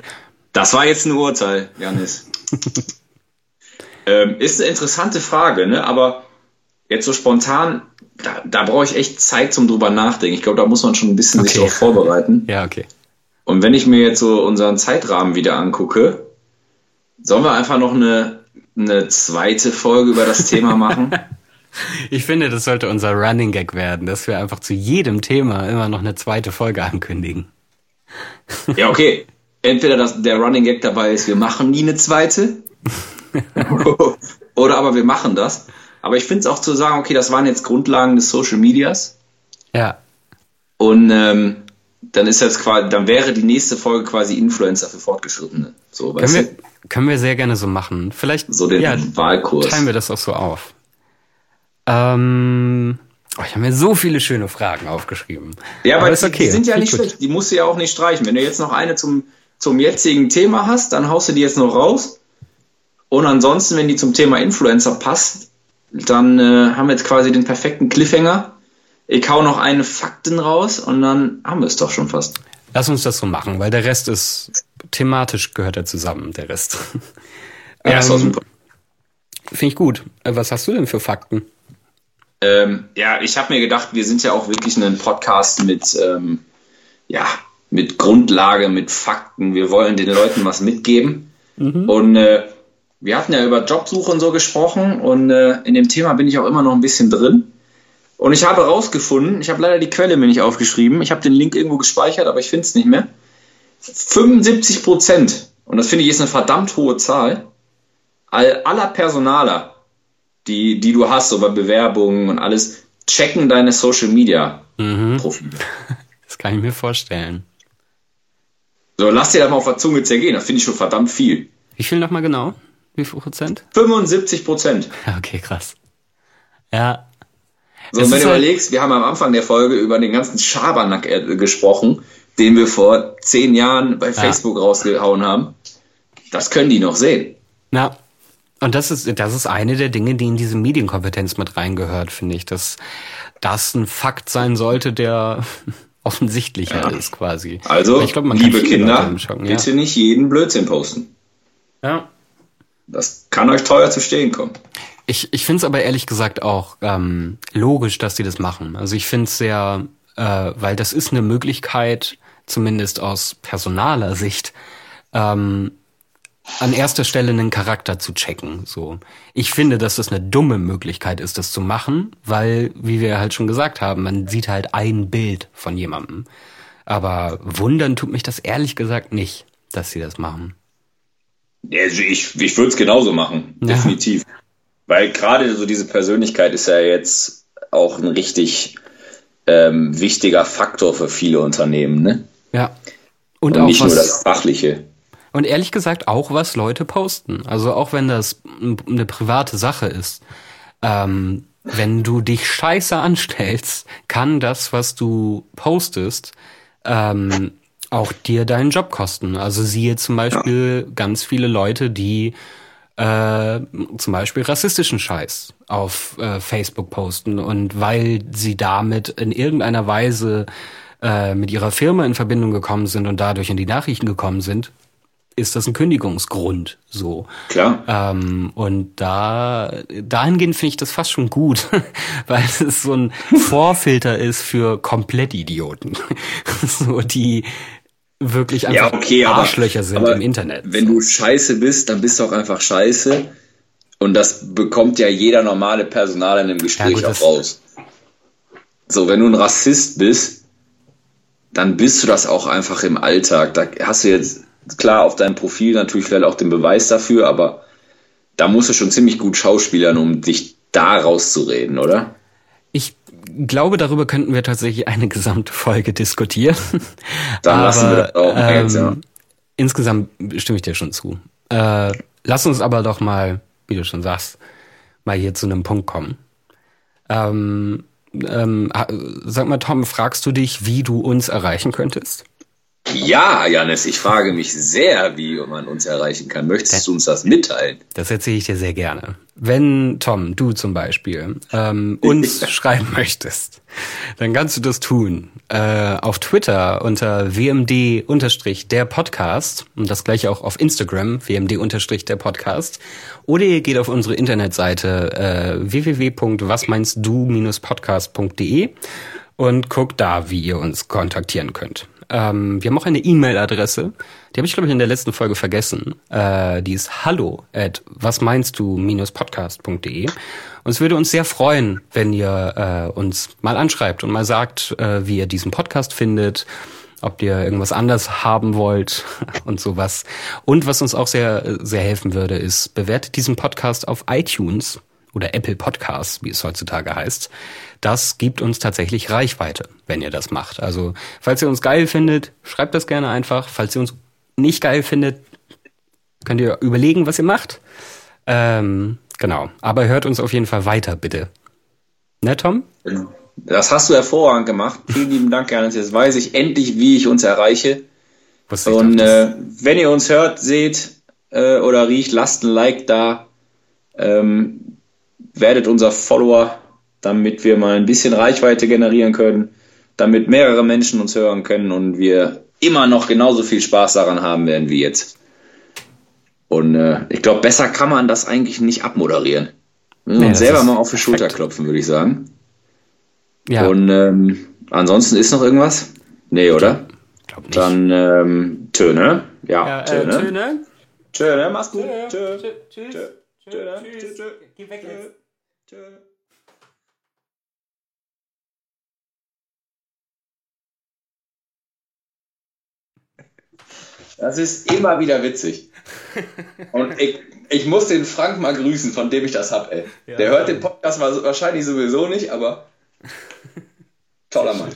[0.54, 2.30] Das war jetzt ein Urteil, Janis.
[4.06, 5.86] ähm, ist eine interessante Frage, ne?
[5.86, 6.26] Aber
[6.92, 7.84] Jetzt so spontan,
[8.18, 10.36] da, da brauche ich echt Zeit zum drüber nachdenken.
[10.36, 11.48] Ich glaube, da muss man schon ein bisschen okay.
[11.48, 12.46] sich darauf vorbereiten.
[12.50, 12.86] Ja, okay.
[13.46, 16.26] Und wenn ich mir jetzt so unseren Zeitrahmen wieder angucke,
[17.24, 18.42] sollen wir einfach noch eine,
[18.76, 21.12] eine zweite Folge über das Thema machen?
[22.10, 25.88] Ich finde, das sollte unser Running Gag werden, dass wir einfach zu jedem Thema immer
[25.88, 27.46] noch eine zweite Folge ankündigen.
[28.76, 29.26] Ja, okay.
[29.62, 32.58] Entweder das, der Running Gag dabei ist, wir machen nie eine zweite.
[34.56, 35.68] Oder aber wir machen das.
[36.02, 39.18] Aber ich finde es auch zu sagen, okay, das waren jetzt Grundlagen des Social Medias.
[39.74, 39.98] Ja.
[40.78, 41.58] Und ähm,
[42.02, 45.74] dann ist jetzt quasi, dann wäre die nächste Folge quasi Influencer für Fortgeschrittene.
[45.92, 46.50] So, können, wir,
[46.90, 48.12] können wir sehr gerne so machen.
[48.12, 49.68] Vielleicht so den ja, Wahlkurs.
[49.68, 50.74] teilen wir das auch so auf.
[51.86, 52.98] Ähm,
[53.38, 55.52] oh, ich habe mir so viele schöne Fragen aufgeschrieben.
[55.84, 56.46] Ja, aber, aber die, okay.
[56.46, 57.22] die sind ja nicht schlecht.
[57.22, 58.26] Die musst du ja auch nicht streichen.
[58.26, 59.24] Wenn du jetzt noch eine zum,
[59.60, 62.20] zum jetzigen Thema hast, dann haust du die jetzt noch raus.
[63.10, 65.51] Und ansonsten, wenn die zum Thema Influencer passt,
[65.92, 68.54] dann äh, haben wir jetzt quasi den perfekten Cliffhanger.
[69.08, 72.40] Ich hau noch eine Fakten raus und dann haben wir es doch schon fast.
[72.74, 76.78] Lass uns das so machen, weil der Rest ist thematisch gehört er zusammen, der Rest.
[77.84, 78.42] Ja, ähm, ist auch super.
[79.48, 80.04] Finde ich gut.
[80.24, 81.42] Äh, was hast du denn für Fakten?
[82.40, 86.40] Ähm, ja, ich habe mir gedacht, wir sind ja auch wirklich ein Podcast mit, ähm,
[87.08, 87.26] ja,
[87.72, 89.56] mit Grundlage, mit Fakten.
[89.56, 91.32] Wir wollen den Leuten was mitgeben.
[91.58, 91.90] Mhm.
[91.90, 92.44] Und äh,
[93.02, 96.38] wir hatten ja über Jobsuche und so gesprochen und äh, in dem Thema bin ich
[96.38, 97.52] auch immer noch ein bisschen drin.
[98.18, 101.34] Und ich habe herausgefunden, ich habe leider die Quelle mir nicht aufgeschrieben, ich habe den
[101.34, 103.08] Link irgendwo gespeichert, aber ich finde es nicht mehr.
[103.80, 107.48] 75 Prozent, und das finde ich ist eine verdammt hohe Zahl,
[108.28, 109.76] all, aller Personaler,
[110.46, 115.18] die, die du hast, so bei Bewerbungen und alles, checken deine Social Media mhm.
[115.18, 115.50] Profile.
[116.28, 117.44] Das kann ich mir vorstellen.
[118.98, 121.50] So, lass dir da mal auf der Zunge zergehen, das finde ich schon verdammt viel.
[121.76, 122.54] Wie viel nochmal genau?
[122.96, 123.64] Wie viel Prozent?
[123.74, 124.90] 75 Prozent.
[125.18, 125.76] Okay, krass.
[126.74, 127.08] Ja.
[127.92, 130.40] So, und wenn du halt überlegst, wir haben am Anfang der Folge über den ganzen
[130.40, 132.04] Schabernack äh, gesprochen,
[132.40, 134.64] den wir vor zehn Jahren bei Facebook ja.
[134.64, 135.56] rausgehauen haben.
[136.32, 137.36] Das können die noch sehen.
[137.72, 137.98] Ja.
[138.62, 142.36] Und das ist, das ist eine der Dinge, die in diese Medienkompetenz mit reingehört, finde
[142.36, 142.78] ich, dass
[143.42, 145.44] das ein Fakt sein sollte, der
[146.04, 146.90] offensichtlicher ja.
[146.90, 147.60] ist quasi.
[147.66, 149.76] Also, glaub, liebe Kinder, bitte ja.
[149.76, 151.16] nicht jeden Blödsinn posten.
[151.84, 152.11] Ja.
[152.92, 154.52] Das kann euch teuer zu stehen kommen.
[155.06, 158.76] Ich, ich finde es aber ehrlich gesagt auch ähm, logisch, dass die das machen.
[158.76, 159.86] Also ich finde es sehr,
[160.16, 164.54] äh, weil das ist eine Möglichkeit, zumindest aus personaler Sicht,
[165.14, 165.72] ähm,
[166.60, 168.66] an erster Stelle einen Charakter zu checken.
[168.66, 169.00] So,
[169.34, 173.34] ich finde, dass das eine dumme Möglichkeit ist, das zu machen, weil, wie wir halt
[173.34, 176.26] schon gesagt haben, man sieht halt ein Bild von jemandem.
[176.86, 180.56] Aber wundern tut mich das ehrlich gesagt nicht, dass sie das machen.
[181.64, 183.68] Also ich, ich würde es genauso machen, ja.
[183.68, 184.24] definitiv.
[184.88, 188.76] Weil gerade so diese Persönlichkeit ist ja jetzt auch ein richtig
[189.48, 192.24] ähm, wichtiger Faktor für viele Unternehmen, ne?
[192.52, 192.76] Ja.
[193.40, 194.84] Und, Und nicht was, nur das Fachliche.
[195.32, 197.46] Und ehrlich gesagt auch, was Leute posten.
[197.48, 198.42] Also auch wenn das
[198.88, 200.24] eine private Sache ist.
[200.82, 206.34] Ähm, wenn du dich scheiße anstellst, kann das, was du postest,
[206.86, 207.52] ähm,
[207.92, 209.38] auch dir deinen Job kosten.
[209.38, 210.94] Also siehe zum Beispiel ja.
[210.96, 212.34] ganz viele Leute, die
[212.96, 213.60] äh,
[213.98, 220.46] zum Beispiel rassistischen Scheiß auf äh, Facebook posten und weil sie damit in irgendeiner Weise
[221.02, 224.72] äh, mit ihrer Firma in Verbindung gekommen sind und dadurch in die Nachrichten gekommen sind,
[225.36, 227.26] ist das ein Kündigungsgrund so.
[227.48, 227.84] Klar.
[227.88, 231.68] Ähm, und da dahingehend finde ich das fast schon gut,
[232.28, 235.98] weil es so ein Vorfilter ist für Komplettidioten.
[236.68, 237.46] so die
[238.22, 240.64] wirklich einfach ja, okay, Arschlöcher aber, sind aber im Internet.
[240.66, 243.26] Wenn du scheiße bist, dann bist du auch einfach scheiße.
[244.00, 247.62] Und das bekommt ja jeder normale Personal in einem Gespräch ja, gut, auch raus.
[248.88, 250.46] So, wenn du ein Rassist bist,
[251.52, 253.54] dann bist du das auch einfach im Alltag.
[253.54, 254.44] Da hast du jetzt
[254.78, 257.64] klar auf deinem Profil natürlich vielleicht auch den Beweis dafür, aber
[258.38, 262.16] da musst du schon ziemlich gut schauspielern, um dich da rauszureden, oder?
[263.38, 266.56] Ich glaube, darüber könnten wir tatsächlich eine gesamte Folge diskutieren.
[267.44, 268.96] Dann aber, lassen wir das auch ähm, jetzt, ja.
[269.58, 271.20] Insgesamt stimme ich dir schon zu.
[271.50, 271.92] Äh,
[272.24, 274.38] lass uns aber doch mal, wie du schon sagst,
[275.06, 276.18] mal hier zu einem Punkt kommen.
[277.10, 278.72] Ähm, ähm,
[279.26, 282.26] sag mal, Tom, fragst du dich, wie du uns erreichen könntest?
[282.94, 286.48] Ja, Janis, ich frage mich sehr, wie man uns erreichen kann.
[286.48, 287.78] Möchtest du uns das mitteilen?
[287.94, 289.16] Das erzähle ich dir sehr gerne.
[289.36, 293.62] Wenn, Tom, du zum Beispiel, ähm, uns schreiben möchtest,
[294.18, 295.30] dann kannst du das tun.
[295.48, 298.04] Äh, auf Twitter unter wmd
[298.72, 301.58] der Podcast und das gleiche auch auf Instagram, wmd
[302.08, 302.80] der Podcast.
[303.26, 308.70] Oder ihr geht auf unsere Internetseite äh, www.wasmeinstdu-podcast.de
[309.38, 311.88] und guckt da, wie ihr uns kontaktieren könnt.
[312.12, 313.94] Ähm, wir haben auch eine E-Mail-Adresse.
[314.36, 315.96] Die habe ich, glaube ich, in der letzten Folge vergessen.
[316.10, 318.78] Äh, die ist hallo at was meinst du
[319.14, 320.06] podcast.de.
[320.64, 324.76] Und es würde uns sehr freuen, wenn ihr äh, uns mal anschreibt und mal sagt,
[324.78, 326.46] äh, wie ihr diesen Podcast findet,
[327.02, 329.06] ob ihr irgendwas anders haben wollt
[329.46, 330.04] und sowas.
[330.44, 334.82] Und was uns auch sehr, sehr helfen würde, ist, bewertet diesen Podcast auf iTunes
[335.14, 337.30] oder Apple Podcasts, wie es heutzutage heißt.
[337.82, 340.62] Das gibt uns tatsächlich Reichweite, wenn ihr das macht.
[340.62, 343.50] Also, falls ihr uns geil findet, schreibt das gerne einfach.
[343.50, 343.96] Falls ihr uns
[344.38, 345.22] nicht geil findet,
[346.26, 347.60] könnt ihr überlegen, was ihr macht.
[348.28, 349.50] Ähm, genau.
[349.62, 351.30] Aber hört uns auf jeden Fall weiter, bitte.
[352.24, 352.64] Ne, Tom?
[353.36, 354.80] Das hast du hervorragend gemacht.
[354.88, 355.76] Vielen lieben Dank, Ernst.
[355.76, 357.82] Jetzt weiß ich endlich, wie ich uns erreiche.
[358.50, 360.92] Was Und äh, wenn ihr uns hört, seht
[361.32, 363.28] äh, oder riecht, lasst ein Like da.
[363.96, 364.71] Ähm,
[365.34, 366.58] werdet unser Follower,
[367.02, 369.50] damit wir mal ein bisschen Reichweite generieren können,
[369.98, 374.48] damit mehrere Menschen uns hören können und wir immer noch genauso viel Spaß daran haben
[374.48, 375.18] werden wie jetzt.
[376.48, 379.50] Und äh, ich glaube, besser kann man das eigentlich nicht abmoderieren.
[380.06, 382.30] Müssen nee, selber mal auf die Schulter klopfen, würde ich sagen.
[383.48, 383.68] Ja.
[383.68, 385.94] Und ähm, ansonsten ist noch irgendwas?
[386.30, 386.88] Nee, oder?
[387.28, 387.58] Glaub nicht.
[387.58, 389.24] Dann ähm, Töne.
[389.48, 390.14] Ja, ja Töne.
[390.14, 390.60] Äh, Töne.
[391.14, 391.86] Töne, mach's gut.
[392.10, 392.38] Tschö.
[392.38, 392.50] Tschö.
[392.70, 392.90] Tschö.
[392.90, 393.50] Tschö.
[393.50, 394.14] Tschö.
[394.16, 394.24] Tschö.
[394.56, 395.21] Geh weg jetzt.
[395.72, 395.78] Tschö.
[404.18, 405.72] Das ist immer wieder witzig.
[406.74, 409.86] Und ich, ich muss den Frank mal grüßen, von dem ich das hab, ey.
[410.08, 412.70] Ja, Der hört den Podcast wahrscheinlich sowieso nicht, aber
[414.30, 414.76] toller Mann.